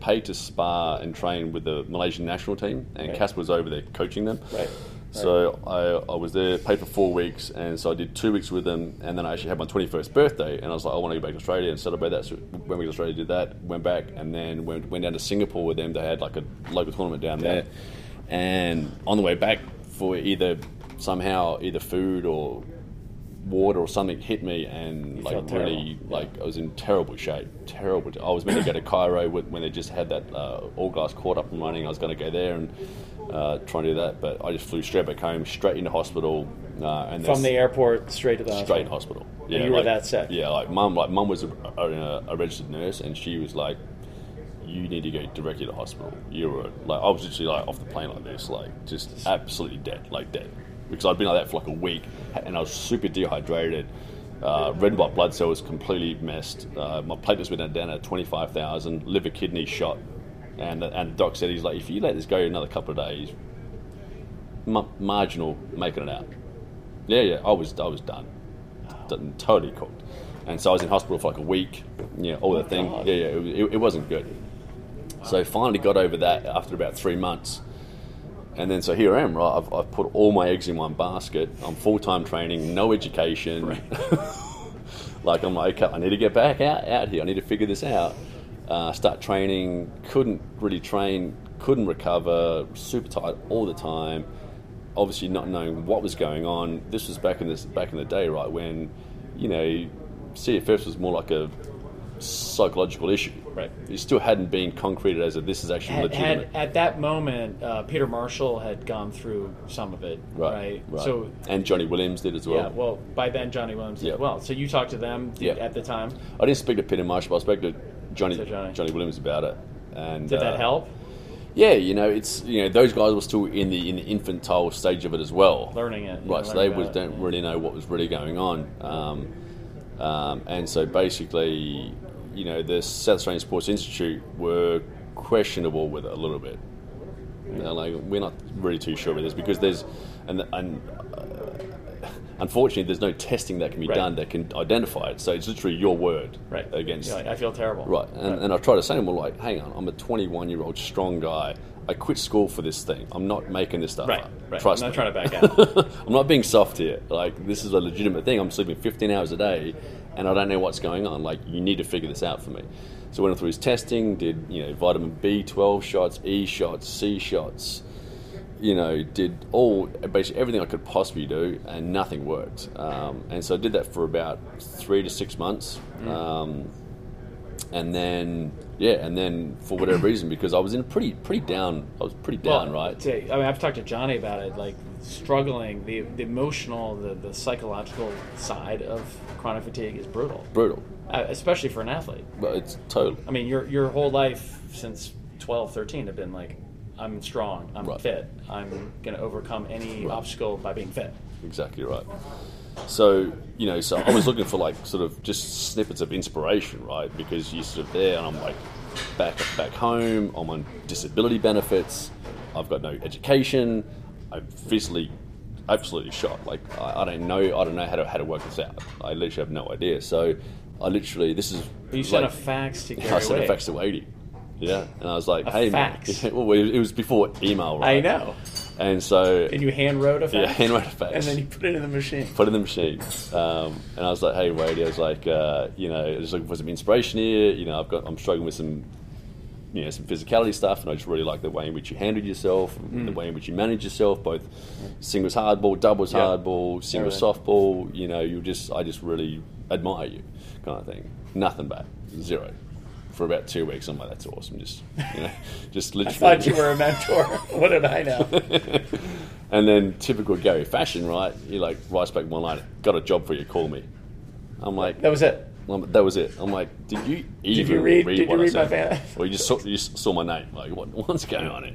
paid 0.00 0.24
to 0.24 0.34
spar 0.34 1.00
and 1.00 1.14
train 1.14 1.52
with 1.52 1.64
the 1.64 1.84
Malaysian 1.88 2.24
national 2.24 2.56
team, 2.56 2.86
and 2.96 3.08
Right. 3.10 3.16
Casper 3.18 3.38
was 3.38 3.50
over 3.50 3.68
there 3.70 3.82
coaching 3.92 4.24
them. 4.24 4.40
Right. 4.52 4.68
So 5.12 5.60
I, 5.66 6.12
I 6.12 6.16
was 6.16 6.32
there, 6.32 6.56
paid 6.58 6.78
for 6.78 6.86
four 6.86 7.12
weeks, 7.12 7.50
and 7.50 7.78
so 7.78 7.90
I 7.90 7.94
did 7.94 8.14
two 8.14 8.32
weeks 8.32 8.50
with 8.50 8.64
them, 8.64 8.98
and 9.02 9.16
then 9.16 9.26
I 9.26 9.34
actually 9.34 9.50
had 9.50 9.58
my 9.58 9.66
21st 9.66 10.12
birthday, 10.12 10.56
and 10.56 10.66
I 10.66 10.70
was 10.70 10.84
like, 10.84 10.94
I 10.94 10.96
want 10.96 11.12
to 11.12 11.20
go 11.20 11.26
back 11.26 11.32
to 11.32 11.36
Australia 11.36 11.70
and 11.70 11.78
celebrate 11.78 12.10
that. 12.10 12.24
So 12.24 12.36
when 12.36 12.78
we 12.78 12.86
to 12.86 12.88
Australia, 12.88 13.12
did 13.12 13.28
that, 13.28 13.62
went 13.62 13.82
back, 13.82 14.06
and 14.16 14.34
then 14.34 14.64
went, 14.64 14.88
went 14.88 15.02
down 15.02 15.12
to 15.12 15.18
Singapore 15.18 15.66
with 15.66 15.76
them. 15.76 15.92
They 15.92 16.00
had 16.00 16.20
like 16.20 16.36
a 16.36 16.44
local 16.70 16.92
tournament 16.92 17.22
down 17.22 17.40
there, 17.40 17.66
and 18.28 18.98
on 19.06 19.18
the 19.18 19.22
way 19.22 19.34
back, 19.34 19.58
for 19.90 20.16
either 20.16 20.58
somehow 20.96 21.58
either 21.60 21.80
food 21.80 22.24
or 22.24 22.64
water 23.44 23.80
or 23.80 23.88
something 23.88 24.20
hit 24.20 24.42
me, 24.42 24.66
and 24.66 25.22
like 25.24 25.34
really 25.34 25.98
terrible. 25.98 26.08
like 26.08 26.40
I 26.40 26.44
was 26.44 26.56
in 26.56 26.70
terrible 26.70 27.16
shape, 27.16 27.48
terrible. 27.66 28.12
I 28.22 28.30
was 28.30 28.44
meant 28.44 28.58
to 28.58 28.64
go 28.64 28.72
to 28.72 28.80
Cairo 28.80 29.28
when 29.28 29.62
they 29.62 29.70
just 29.70 29.90
had 29.90 30.08
that 30.10 30.32
uh, 30.34 30.68
all 30.76 30.90
glass 30.90 31.12
court 31.12 31.38
up 31.38 31.52
and 31.52 31.60
running. 31.60 31.84
I 31.84 31.88
was 31.88 31.98
going 31.98 32.16
to 32.16 32.24
go 32.24 32.30
there 32.30 32.54
and 32.54 32.72
uh, 33.30 33.58
try 33.58 33.80
and 33.80 33.88
do 33.90 33.94
that, 33.94 34.20
but 34.20 34.44
I 34.44 34.52
just 34.52 34.66
flew 34.66 34.82
straight 34.82 35.06
back 35.06 35.20
home, 35.20 35.44
straight 35.46 35.76
into 35.76 35.90
hospital, 35.90 36.48
uh, 36.80 37.06
and 37.06 37.24
From 37.24 37.42
the 37.42 37.50
airport 37.50 38.10
straight 38.10 38.38
to 38.38 38.44
the 38.44 38.64
straight 38.64 38.88
hospital. 38.88 39.24
hospital. 39.24 39.56
And 39.56 39.64
you 39.64 39.72
were 39.72 39.82
that 39.82 40.06
sick? 40.06 40.28
Yeah, 40.30 40.48
like 40.48 40.70
mum, 40.70 40.94
like 40.94 41.10
mum 41.10 41.28
was 41.28 41.42
a, 41.42 41.48
a, 41.76 42.24
a 42.28 42.36
registered 42.36 42.70
nurse, 42.70 43.00
and 43.00 43.16
she 43.16 43.38
was 43.38 43.54
like, 43.54 43.76
"You 44.64 44.88
need 44.88 45.02
to 45.02 45.10
go 45.10 45.26
directly 45.34 45.66
to 45.66 45.72
hospital." 45.72 46.12
You 46.30 46.48
were 46.50 46.70
like, 46.86 47.02
I 47.02 47.08
was 47.10 47.22
literally 47.24 47.46
like 47.58 47.68
off 47.68 47.78
the 47.78 47.84
plane 47.86 48.08
like 48.10 48.24
this, 48.24 48.48
like 48.48 48.70
just 48.86 49.26
absolutely 49.26 49.78
dead, 49.78 50.10
like 50.10 50.32
dead, 50.32 50.50
because 50.90 51.04
I'd 51.04 51.18
been 51.18 51.26
like 51.26 51.42
that 51.44 51.50
for 51.50 51.58
like 51.58 51.68
a 51.68 51.72
week, 51.72 52.02
and 52.44 52.56
I 52.56 52.60
was 52.60 52.72
super 52.72 53.08
dehydrated. 53.08 53.86
Uh, 54.42 54.72
red 54.76 54.96
white 54.96 55.14
blood 55.14 55.32
cells 55.34 55.60
completely 55.60 56.14
messed. 56.24 56.66
Uh, 56.76 57.00
my 57.02 57.14
platelets 57.16 57.50
went 57.50 57.72
down 57.74 57.90
at 57.90 58.02
twenty 58.02 58.24
five 58.24 58.52
thousand. 58.52 59.06
Liver 59.06 59.30
kidney 59.30 59.66
shot, 59.66 59.98
and 60.58 60.82
and 60.82 61.16
doc 61.16 61.36
said 61.36 61.50
he's 61.50 61.62
like, 61.62 61.76
if 61.76 61.90
you 61.90 62.00
let 62.00 62.14
this 62.14 62.26
go 62.26 62.38
another 62.38 62.66
couple 62.66 62.90
of 62.92 62.96
days, 62.96 63.30
ma- 64.66 64.86
marginal 64.98 65.56
making 65.72 66.04
it 66.04 66.08
out. 66.08 66.28
Yeah, 67.06 67.20
yeah, 67.20 67.40
I 67.44 67.52
was 67.52 67.78
I 67.78 67.86
was 67.86 68.00
done, 68.00 68.26
done 69.08 69.34
totally 69.38 69.72
cooked, 69.72 70.02
and 70.46 70.60
so 70.60 70.70
I 70.70 70.72
was 70.74 70.82
in 70.82 70.88
hospital 70.88 71.18
for 71.18 71.32
like 71.32 71.38
a 71.38 71.42
week. 71.42 71.84
Yeah, 72.18 72.36
all 72.36 72.52
that 72.54 72.66
oh 72.66 72.68
thing. 72.68 72.88
God. 72.88 73.06
Yeah, 73.06 73.14
yeah, 73.14 73.26
it, 73.26 73.46
it, 73.46 73.72
it 73.74 73.76
wasn't 73.76 74.08
good. 74.08 74.26
So 75.24 75.44
finally 75.44 75.78
got 75.78 75.96
over 75.96 76.16
that 76.18 76.46
after 76.46 76.74
about 76.74 76.94
three 76.94 77.16
months, 77.16 77.60
and 78.56 78.70
then 78.70 78.82
so 78.82 78.94
here 78.94 79.16
I 79.16 79.22
am. 79.22 79.36
Right, 79.36 79.56
I've, 79.56 79.72
I've 79.72 79.90
put 79.90 80.14
all 80.14 80.32
my 80.32 80.48
eggs 80.48 80.68
in 80.68 80.76
one 80.76 80.94
basket. 80.94 81.48
I'm 81.64 81.74
full 81.74 81.98
time 81.98 82.24
training, 82.24 82.74
no 82.74 82.92
education. 82.92 83.66
like 85.24 85.42
I'm 85.42 85.54
like, 85.54 85.80
okay, 85.80 85.92
I 85.92 85.98
need 85.98 86.10
to 86.10 86.16
get 86.16 86.34
back 86.34 86.60
out 86.60 86.86
out 86.86 87.08
here. 87.08 87.22
I 87.22 87.24
need 87.24 87.34
to 87.34 87.42
figure 87.42 87.66
this 87.66 87.82
out. 87.82 88.14
Uh, 88.68 88.92
start 88.92 89.20
training. 89.20 89.90
Couldn't 90.08 90.40
really 90.60 90.80
train. 90.80 91.36
Couldn't 91.58 91.86
recover. 91.86 92.66
Super 92.74 93.08
tired 93.08 93.36
all 93.48 93.66
the 93.66 93.74
time. 93.74 94.24
Obviously, 94.96 95.28
not 95.28 95.48
knowing 95.48 95.86
what 95.86 96.02
was 96.02 96.14
going 96.14 96.44
on. 96.46 96.82
This 96.90 97.08
was 97.08 97.18
back 97.18 97.40
in 97.40 97.48
this 97.48 97.64
back 97.64 97.92
in 97.92 97.98
the 97.98 98.04
day, 98.04 98.28
right? 98.28 98.50
When 98.50 98.90
you 99.36 99.48
know, 99.48 99.88
CFS 100.34 100.86
was 100.86 100.98
more 100.98 101.12
like 101.12 101.30
a 101.30 101.50
psychological 102.18 103.10
issue. 103.10 103.32
Right. 103.54 103.70
It 103.88 103.98
still 103.98 104.18
hadn't 104.18 104.50
been 104.50 104.72
concreted 104.72 105.22
as 105.22 105.36
a 105.36 105.40
this 105.40 105.64
is 105.64 105.70
actually 105.70 105.96
Had, 105.96 106.02
legitimate. 106.04 106.46
had, 106.54 106.68
at 106.68 106.74
that 106.74 107.00
moment, 107.00 107.62
uh, 107.62 107.82
Peter 107.82 108.06
Marshall 108.06 108.58
had 108.58 108.86
gone 108.86 109.10
through 109.12 109.54
some 109.66 109.92
of 109.92 110.04
it, 110.04 110.20
right? 110.34 110.52
right, 110.54 110.82
right. 110.88 111.04
So, 111.04 111.30
and 111.48 111.64
Johnny 111.64 111.84
Williams 111.84 112.22
did 112.22 112.34
as 112.34 112.46
well. 112.46 112.58
yeah, 112.58 112.68
well, 112.68 112.96
by 113.14 113.28
then 113.28 113.50
Johnny 113.50 113.74
Williams 113.74 114.00
did 114.00 114.08
Yeah. 114.08 114.14
as 114.14 114.20
well. 114.20 114.40
So 114.40 114.52
you 114.54 114.68
talked 114.68 114.90
to 114.92 114.96
them 114.96 115.32
Yeah. 115.38 115.52
at 115.54 115.74
the 115.74 115.82
time. 115.82 116.12
I 116.40 116.46
didn't 116.46 116.58
speak 116.58 116.78
to 116.78 116.82
Peter 116.82 117.04
Marshall. 117.04 117.36
I 117.36 117.40
spoke 117.40 117.60
to 117.62 117.74
Johnny 118.14 118.36
To 118.36 118.44
Johnny. 118.44 118.72
Johnny. 118.72 118.92
Williams 118.92 119.18
about 119.18 119.44
it. 119.44 119.56
And 119.94 120.28
Did 120.28 120.40
that 120.40 120.54
uh, 120.54 120.58
help? 120.58 120.88
Yeah, 121.54 121.72
you 121.72 121.94
know, 121.94 122.08
it's 122.08 122.42
you 122.44 122.62
know 122.62 122.68
those 122.70 122.92
guys 122.92 123.12
were 123.12 123.20
still 123.20 123.44
in 123.44 123.68
the 123.68 123.88
in 123.88 123.96
the 123.96 124.02
infantile 124.02 124.70
stage 124.70 125.04
of 125.04 125.12
it 125.12 125.20
as 125.20 125.30
well. 125.30 125.70
Learning 125.74 126.04
it, 126.04 126.22
right? 126.24 126.46
So 126.46 126.54
they 126.54 126.70
was, 126.70 126.88
it, 126.88 126.94
don't 126.94 127.12
yeah. 127.12 127.24
really 127.24 127.40
know 127.42 127.58
what 127.58 127.74
was 127.74 127.84
really 127.86 128.08
going 128.08 128.38
on, 128.38 128.70
um, 128.80 129.32
um, 130.02 130.42
and 130.46 130.66
so 130.66 130.86
basically, 130.86 131.92
you 132.34 132.44
know, 132.46 132.62
the 132.62 132.80
South 132.80 133.16
Australian 133.16 133.40
Sports 133.40 133.68
Institute 133.68 134.22
were 134.38 134.80
questionable 135.14 135.90
with 135.90 136.06
it 136.06 136.12
a 136.12 136.16
little 136.16 136.38
bit. 136.38 136.58
You 137.46 137.58
know, 137.58 137.74
like 137.74 137.94
we're 137.94 138.20
not 138.20 138.32
really 138.54 138.78
too 138.78 138.96
sure 138.96 139.12
with 139.12 139.24
this 139.24 139.34
because 139.34 139.58
there's 139.58 139.84
and 140.28 140.42
and 140.54 140.80
uh, 141.12 141.22
unfortunately 142.42 142.82
there's 142.82 143.00
no 143.00 143.12
testing 143.12 143.60
that 143.60 143.70
can 143.70 143.80
be 143.80 143.86
Right. 143.86 143.94
done 143.94 144.16
that 144.16 144.28
can 144.28 144.50
identify 144.54 145.10
it. 145.10 145.20
So 145.20 145.32
it's 145.32 145.46
literally 145.48 145.76
your 145.76 145.96
word 145.96 146.36
Right. 146.50 146.66
against 146.74 147.10
like, 147.12 147.26
I 147.26 147.36
feel 147.36 147.52
terrible. 147.52 147.84
Right, 147.86 148.08
and, 148.16 148.40
and 148.40 148.52
I 148.52 148.56
try 148.58 148.74
to 148.74 148.82
say 148.82 148.94
to 148.94 148.98
him, 149.00 149.06
well, 149.06 149.16
like, 149.16 149.38
hang 149.40 149.60
on, 149.60 149.72
I'm 149.76 149.88
a 149.88 149.92
21 149.92 150.50
year 150.50 150.60
old 150.62 150.76
strong 150.76 151.20
guy. 151.20 151.54
I 151.88 151.94
quit 151.94 152.18
school 152.18 152.46
for 152.48 152.62
this 152.62 152.84
thing. 152.84 153.06
I'm 153.12 153.26
not 153.26 153.48
making 153.50 153.80
this 153.80 153.92
stuff 153.92 154.08
Right, 154.08 154.22
up. 154.22 154.30
right. 154.50 154.60
Trust 154.60 154.82
I'm 154.82 154.90
me. 154.90 154.96
not 154.96 155.12
trying 155.12 155.30
to 155.30 155.38
back 155.38 155.76
out. 155.76 156.06
I'm 156.06 156.12
not 156.12 156.28
being 156.28 156.42
soft 156.42 156.78
here. 156.78 157.00
Like, 157.08 157.46
this 157.46 157.64
is 157.64 157.72
a 157.72 157.80
legitimate 157.80 158.24
thing. 158.24 158.38
I'm 158.38 158.50
sleeping 158.52 158.76
15 158.76 159.10
hours 159.10 159.32
a 159.32 159.36
day, 159.36 159.74
and 160.16 160.28
I 160.28 160.34
don't 160.34 160.48
know 160.48 160.58
what's 160.60 160.78
going 160.80 161.06
on. 161.06 161.22
Like, 161.22 161.40
you 161.46 161.60
need 161.60 161.78
to 161.78 161.84
figure 161.84 162.08
this 162.08 162.22
out 162.22 162.42
for 162.42 162.50
me. 162.50 162.62
So 163.12 163.22
I 163.22 163.26
went 163.26 163.38
through 163.38 163.48
his 163.48 163.58
testing, 163.58 164.14
did 164.16 164.46
you 164.48 164.62
know 164.66 164.72
vitamin 164.74 165.16
B12 165.22 165.82
shots, 165.82 166.20
E 166.24 166.46
shots, 166.46 166.88
C 166.88 167.18
shots. 167.18 167.82
You 168.62 168.74
know, 168.76 169.02
did 169.02 169.44
all 169.52 169.86
basically 169.88 170.40
everything 170.40 170.60
I 170.60 170.66
could 170.66 170.84
possibly 170.84 171.26
do, 171.26 171.60
and 171.66 171.92
nothing 171.92 172.24
worked. 172.24 172.68
Um, 172.76 173.24
and 173.28 173.44
so 173.44 173.56
I 173.56 173.58
did 173.58 173.72
that 173.72 173.92
for 173.92 174.04
about 174.04 174.38
three 174.60 175.02
to 175.02 175.10
six 175.10 175.36
months. 175.36 175.80
Mm. 176.00 176.08
Um, 176.08 176.70
and 177.72 177.94
then 177.94 178.52
yeah, 178.78 179.04
and 179.04 179.16
then 179.16 179.56
for 179.60 179.76
whatever 179.78 180.06
reason, 180.06 180.28
because 180.28 180.54
I 180.54 180.58
was 180.58 180.74
in 180.74 180.80
a 180.80 180.84
pretty 180.84 181.12
pretty 181.12 181.44
down, 181.44 181.86
I 182.00 182.04
was 182.04 182.14
pretty 182.14 182.36
down, 182.38 182.72
Well, 182.72 182.86
right? 182.88 183.00
to- 183.00 183.32
I 183.32 183.36
mean, 183.36 183.44
I've 183.46 183.58
talked 183.58 183.76
to 183.76 183.82
Johnny 183.82 184.16
about 184.16 184.40
it, 184.42 184.56
like 184.56 184.76
struggling, 185.00 185.84
the, 185.84 186.02
the 186.02 186.22
emotional, 186.22 186.94
the, 186.96 187.14
the 187.14 187.34
psychological 187.34 188.12
side 188.36 188.82
of 188.82 189.00
chronic 189.38 189.64
fatigue 189.64 189.96
is 189.96 190.06
brutal, 190.06 190.44
Brutal, 190.52 190.82
uh, 191.10 191.24
especially 191.28 191.68
for 191.68 191.80
an 191.80 191.88
athlete. 191.88 192.24
but 192.40 192.54
it's 192.56 192.78
total. 192.88 193.16
I 193.26 193.30
mean, 193.32 193.46
your 193.46 193.66
your 193.66 193.88
whole 193.88 194.10
life 194.10 194.58
since 194.72 195.12
12, 195.40 195.74
13 195.74 196.06
have 196.06 196.16
been 196.16 196.32
like, 196.32 196.56
I'm 197.02 197.20
strong, 197.20 197.68
I'm 197.74 197.84
Right. 197.84 198.00
fit, 198.00 198.26
I'm 198.48 198.92
going 199.02 199.16
to 199.16 199.20
overcome 199.22 199.66
any 199.68 200.06
Right. 200.06 200.14
obstacle 200.14 200.56
by 200.56 200.72
being 200.72 200.88
fit. 200.88 201.12
Exactly 201.44 201.82
right. 201.82 202.06
So 202.86 203.32
you 203.58 203.66
know, 203.66 203.80
so 203.80 203.96
I 203.98 204.12
was 204.14 204.26
looking 204.26 204.44
for 204.44 204.56
like 204.56 204.74
sort 204.84 205.02
of 205.02 205.20
just 205.22 205.72
snippets 205.72 206.00
of 206.00 206.12
inspiration, 206.12 206.84
right? 206.84 207.14
Because 207.16 207.52
you're 207.52 207.64
sort 207.64 207.86
of 207.86 207.92
there, 207.92 208.16
and 208.18 208.26
I'm 208.26 208.40
like 208.40 208.54
back 209.18 209.36
back 209.56 209.72
home. 209.72 210.32
I'm 210.36 210.48
on 210.48 210.64
disability 210.86 211.38
benefits. 211.38 212.10
I've 212.56 212.68
got 212.68 212.80
no 212.82 212.90
education. 213.02 213.84
I'm 214.30 214.46
physically 214.46 215.10
absolutely 215.68 216.12
shot. 216.12 216.44
Like 216.46 216.60
I, 216.80 217.02
I 217.02 217.04
don't 217.04 217.26
know. 217.26 217.40
I 217.58 217.64
don't 217.64 217.74
know 217.76 217.86
how 217.86 217.96
to 217.96 218.06
how 218.06 218.18
to 218.18 218.24
work 218.24 218.42
this 218.44 218.58
out. 218.58 218.78
I 219.02 219.12
literally 219.12 219.34
have 219.46 219.50
no 219.50 219.70
idea. 219.70 220.00
So 220.00 220.34
I 220.80 220.88
literally 220.88 221.34
this 221.34 221.52
is 221.52 221.68
You 221.92 222.02
sent 222.02 222.22
like, 222.22 222.32
a 222.32 222.36
fax 222.36 222.84
to 222.84 222.94
Gary 222.94 223.10
I 223.16 223.18
sent 223.18 223.42
a 223.44 223.46
fax 223.46 223.66
to 223.66 223.72
Wadey. 223.72 224.06
Yeah, 224.62 224.86
and 225.00 225.08
I 225.08 225.14
was 225.14 225.26
like, 225.28 225.46
A 225.46 225.50
"Hey, 225.50 225.70
fax? 225.70 226.22
man." 226.22 226.34
Well, 226.46 226.52
it 226.58 226.78
was 226.78 226.92
before 226.92 227.32
email, 227.42 227.78
right? 227.78 227.96
I 227.96 228.00
know. 228.00 228.34
And 228.78 229.02
so 229.02 229.46
And 229.52 229.60
you 229.60 229.70
hand 229.70 230.00
wrote 230.00 230.22
a 230.22 230.28
fax? 230.28 230.34
Yeah, 230.34 230.52
hand 230.52 230.72
wrote 230.72 230.86
a 230.86 230.90
fax. 230.90 231.12
And 231.14 231.22
then 231.24 231.38
you 231.38 231.44
put 231.44 231.64
it 231.64 231.74
in 231.74 231.82
the 231.82 231.88
machine. 231.88 232.26
put 232.34 232.48
it 232.48 232.48
in 232.48 232.52
the 232.54 232.58
machine. 232.60 233.00
Um, 233.34 233.78
and 233.96 234.06
I 234.06 234.10
was 234.10 234.22
like, 234.22 234.34
hey, 234.34 234.50
Waite, 234.50 234.78
I 234.78 234.84
was 234.84 234.98
like, 234.98 235.26
uh, 235.26 235.68
you 235.76 235.88
know, 235.88 236.18
just 236.20 236.32
looking 236.32 236.48
for 236.48 236.56
some 236.56 236.68
inspiration 236.68 237.18
here. 237.18 237.52
You 237.52 237.66
know, 237.66 237.78
I've 237.80 237.88
got, 237.88 238.04
I'm 238.06 238.16
struggling 238.16 238.46
with 238.46 238.54
some, 238.54 238.84
you 239.74 239.84
know, 239.84 239.90
some 239.90 240.06
physicality 240.06 240.54
stuff, 240.54 240.80
and 240.82 240.90
I 240.90 240.94
just 240.94 241.06
really 241.06 241.22
like 241.24 241.42
the 241.42 241.50
way 241.50 241.66
in 241.66 241.74
which 241.74 241.90
you 241.90 241.96
handled 241.96 242.24
yourself, 242.24 242.76
and 242.78 243.06
the 243.08 243.12
way 243.12 243.28
in 243.28 243.34
which 243.34 243.48
you 243.48 243.54
manage 243.54 243.84
yourself, 243.84 244.22
both 244.22 244.42
singles 245.00 245.34
hardball, 245.34 245.78
doubles 245.78 246.12
hardball, 246.12 246.82
singles 246.84 247.22
Everything. 247.22 247.42
softball. 247.44 247.94
You 247.94 248.08
know, 248.08 248.20
you 248.20 248.40
just, 248.40 248.72
I 248.72 248.82
just 248.84 249.02
really 249.02 249.42
admire 249.70 250.06
you, 250.06 250.22
kind 250.64 250.78
of 250.78 250.86
thing. 250.86 251.10
Nothing 251.34 251.68
bad, 251.68 251.86
zero. 252.20 252.50
For 253.22 253.26
about 253.26 253.46
two 253.46 253.64
weeks, 253.66 253.86
I'm 253.86 253.98
like, 253.98 254.08
that's 254.08 254.26
awesome. 254.26 254.58
Just, 254.58 254.82
you 255.14 255.20
know, 255.20 255.30
just 255.70 255.94
literally. 255.94 256.16
I 256.16 256.18
thought 256.18 256.44
you 256.44 256.56
were 256.56 256.72
a 256.72 256.76
mentor. 256.76 257.22
what 257.56 257.68
did 257.68 257.84
I 257.84 258.02
know? 258.02 258.28
And 259.52 259.68
then 259.68 259.94
typical 260.00 260.34
Gary 260.36 260.64
fashion, 260.64 261.06
right? 261.06 261.32
He 261.46 261.60
like 261.60 261.76
writes 261.88 262.10
back 262.10 262.24
one 262.26 262.42
line, 262.42 262.60
"Got 262.82 262.96
a 262.96 263.00
job 263.00 263.24
for 263.24 263.34
you, 263.34 263.44
call 263.44 263.68
me." 263.68 263.84
I'm 264.60 264.74
like, 264.74 265.02
That 265.02 265.10
was 265.12 265.22
it. 265.22 265.46
um, 265.68 265.86
that 265.92 266.02
was 266.02 266.16
it. 266.16 266.32
I'm 266.36 266.50
like, 266.50 266.88
did 266.88 267.06
you 267.06 267.24
even 267.44 267.76
you 267.76 267.80
read- 267.80 268.06
did 268.06 268.18
you 268.18 268.28
I 268.28 268.34
read 268.34 268.54
my 268.54 268.66
fan- 268.66 269.00
Or 269.16 269.24
you 269.26 269.30
just 269.30 269.46
saw, 269.46 269.58
you 269.60 269.76
just 269.76 269.96
saw 269.98 270.12
my 270.12 270.24
name? 270.24 270.48
Like, 270.52 270.72
what, 270.74 270.88
what's 270.88 271.24
going 271.26 271.46
on 271.46 271.62
here? 271.62 271.74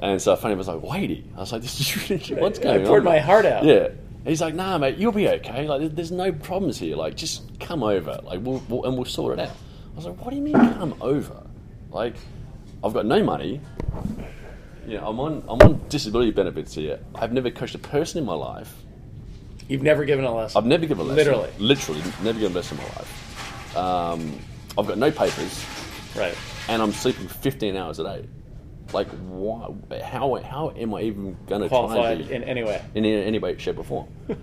And 0.00 0.20
so 0.20 0.34
funny 0.34 0.54
I 0.54 0.58
was 0.58 0.66
like, 0.66 0.82
Wadey. 0.82 1.24
I 1.36 1.40
was 1.40 1.52
like, 1.52 1.62
this 1.62 1.78
is 1.78 2.10
really, 2.10 2.40
what's 2.42 2.58
going 2.58 2.78
on? 2.80 2.84
I 2.84 2.88
poured 2.88 3.04
my 3.04 3.20
heart 3.20 3.46
out. 3.46 3.64
Yeah. 3.64 3.90
He's 4.24 4.40
like, 4.40 4.54
nah, 4.54 4.76
mate, 4.78 4.96
you'll 4.96 5.12
be 5.12 5.28
okay. 5.28 5.68
Like, 5.68 5.94
there's 5.94 6.10
no 6.10 6.32
problems 6.32 6.78
here. 6.78 6.96
Like, 6.96 7.14
just 7.14 7.60
come 7.60 7.84
over. 7.84 8.18
Like, 8.24 8.40
we'll, 8.42 8.62
we'll 8.68 8.84
and 8.86 8.96
we'll 8.96 9.04
sort 9.04 9.38
it 9.38 9.48
out. 9.48 9.56
I 9.94 9.96
was 9.96 10.06
like, 10.06 10.20
what 10.24 10.30
do 10.30 10.36
you 10.36 10.42
mean 10.42 10.54
come 10.54 10.94
over? 11.00 11.42
Like, 11.90 12.14
I've 12.82 12.92
got 12.92 13.06
no 13.06 13.22
money. 13.22 13.60
You 14.86 14.98
know, 14.98 15.06
I'm 15.08 15.20
on 15.20 15.44
I'm 15.48 15.60
on 15.62 15.80
disability 15.88 16.32
benefits 16.32 16.74
here. 16.74 16.98
I've 17.14 17.32
never 17.32 17.50
coached 17.50 17.74
a 17.74 17.78
person 17.78 18.18
in 18.18 18.24
my 18.24 18.34
life. 18.34 18.74
You've 19.68 19.82
never 19.82 20.04
given 20.04 20.24
a 20.24 20.34
lesson. 20.34 20.58
I've 20.58 20.66
never 20.66 20.84
given 20.84 21.06
a 21.06 21.08
lesson. 21.08 21.16
Literally. 21.32 21.50
Literally, 21.58 22.02
never 22.22 22.38
given 22.38 22.52
a 22.52 22.56
lesson 22.56 22.76
in 22.78 22.84
my 22.84 22.90
life. 22.90 23.76
Um, 23.76 24.38
I've 24.76 24.86
got 24.86 24.98
no 24.98 25.10
papers, 25.10 25.64
Right. 26.16 26.36
and 26.68 26.82
I'm 26.82 26.92
sleeping 26.92 27.28
15 27.28 27.76
hours 27.76 27.98
a 27.98 28.04
day. 28.04 28.28
Like, 28.92 29.08
why? 29.08 29.72
How, 30.02 30.34
how 30.42 30.70
am 30.76 30.94
I 30.94 31.00
even 31.02 31.36
going 31.46 31.62
to 31.62 31.68
try 31.68 31.78
Qualified 31.78 32.20
in 32.30 32.44
any 32.44 32.62
way. 32.62 32.82
in 32.94 33.04
any, 33.06 33.24
any 33.24 33.38
way, 33.38 33.56
shape, 33.56 33.78
or 33.78 33.84
form? 33.84 34.08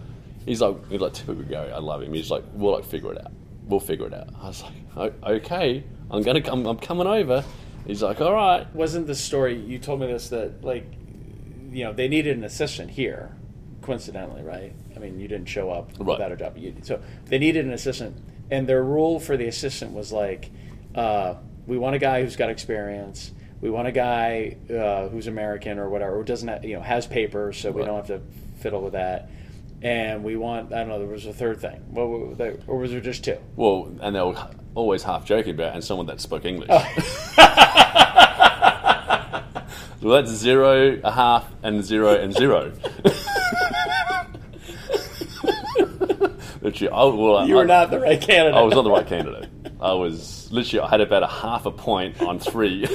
he's 0.45 0.61
like, 0.61 0.89
he's 0.89 0.99
like 1.01 1.13
typical 1.13 1.43
Gary. 1.43 1.71
I 1.71 1.77
love 1.77 2.01
him. 2.01 2.13
He's 2.13 2.31
like, 2.31 2.43
we'll 2.53 2.73
like 2.73 2.85
figure 2.85 3.13
it 3.13 3.19
out. 3.23 3.31
We'll 3.71 3.79
figure 3.79 4.05
it 4.07 4.13
out. 4.13 4.27
I 4.41 4.47
was 4.47 4.61
like, 4.63 5.13
"O- 5.23 5.31
okay, 5.35 5.83
I'm 6.11 6.21
gonna 6.23 6.41
come. 6.41 6.65
I'm 6.67 6.77
coming 6.77 7.07
over. 7.07 7.43
He's 7.87 8.03
like, 8.03 8.19
all 8.19 8.33
right. 8.33 8.67
Wasn't 8.75 9.07
the 9.07 9.15
story 9.15 9.55
you 9.57 9.79
told 9.79 10.01
me 10.01 10.07
this 10.07 10.27
that 10.29 10.61
like, 10.63 10.85
you 11.71 11.85
know, 11.85 11.93
they 11.93 12.09
needed 12.09 12.37
an 12.37 12.43
assistant 12.43 12.91
here, 12.91 13.31
coincidentally, 13.81 14.43
right? 14.43 14.73
I 14.93 14.99
mean, 14.99 15.19
you 15.21 15.27
didn't 15.29 15.47
show 15.47 15.71
up 15.71 15.89
Right. 15.97 16.07
without 16.19 16.31
a 16.33 16.35
job. 16.35 16.57
You, 16.57 16.75
so 16.83 16.99
they 17.27 17.39
needed 17.39 17.65
an 17.65 17.71
assistant, 17.71 18.17
and 18.51 18.67
their 18.67 18.83
rule 18.83 19.19
for 19.21 19.37
the 19.37 19.47
assistant 19.47 19.93
was 19.93 20.11
like, 20.11 20.51
uh, 20.93 21.35
we 21.65 21.77
want 21.77 21.95
a 21.95 21.99
guy 21.99 22.21
who's 22.23 22.35
got 22.35 22.49
experience. 22.49 23.31
We 23.61 23.69
want 23.69 23.87
a 23.87 23.91
guy 23.93 24.57
uh, 24.69 25.07
who's 25.07 25.27
American 25.27 25.79
or 25.79 25.89
whatever, 25.89 26.17
who 26.17 26.23
doesn't 26.25 26.47
have, 26.49 26.65
you 26.65 26.75
know 26.75 26.81
has 26.81 27.07
papers, 27.07 27.57
so 27.57 27.71
we 27.71 27.79
Right. 27.81 27.87
don't 27.87 27.95
have 27.95 28.07
to 28.07 28.21
fiddle 28.59 28.81
with 28.81 28.93
that. 28.93 29.29
And 29.83 30.23
we 30.23 30.35
want 30.35 30.71
I 30.73 30.79
don't 30.79 30.89
know. 30.89 30.99
There 30.99 31.07
was 31.07 31.25
a 31.25 31.33
third 31.33 31.59
thing. 31.59 31.81
What, 31.89 32.37
they- 32.37 32.57
or 32.67 32.77
was 32.77 32.91
there 32.91 33.01
just 33.01 33.23
two? 33.23 33.37
Well, 33.55 33.91
and 34.01 34.15
they 34.15 34.21
were 34.21 34.35
always 34.75 35.03
half 35.03 35.25
joking 35.25 35.55
about, 35.55 35.73
and 35.73 35.83
someone 35.83 36.05
that 36.07 36.21
spoke 36.21 36.45
English. 36.45 36.69
Oh. 36.71 36.85
well, 40.01 40.15
that's 40.21 40.31
zero, 40.31 40.99
a 41.03 41.11
half, 41.11 41.47
and 41.63 41.83
zero, 41.83 42.15
and 42.15 42.33
zero. 42.33 42.71
Literally, 46.61 46.93
I, 46.93 47.03
well, 47.05 47.47
You 47.47 47.55
were 47.55 47.63
I, 47.63 47.65
not 47.65 47.89
the 47.89 47.99
right 47.99 48.21
candidate. 48.21 48.53
I 48.55 48.61
was 48.61 48.75
not 48.75 48.83
the 48.83 48.91
right 48.91 49.07
candidate. 49.07 49.49
I 49.81 49.93
was 49.93 50.47
literally, 50.51 50.85
I 50.85 50.89
had 50.91 51.01
about 51.01 51.23
a 51.23 51.27
half 51.27 51.65
a 51.65 51.71
point 51.71 52.21
on 52.21 52.37
three, 52.37 52.85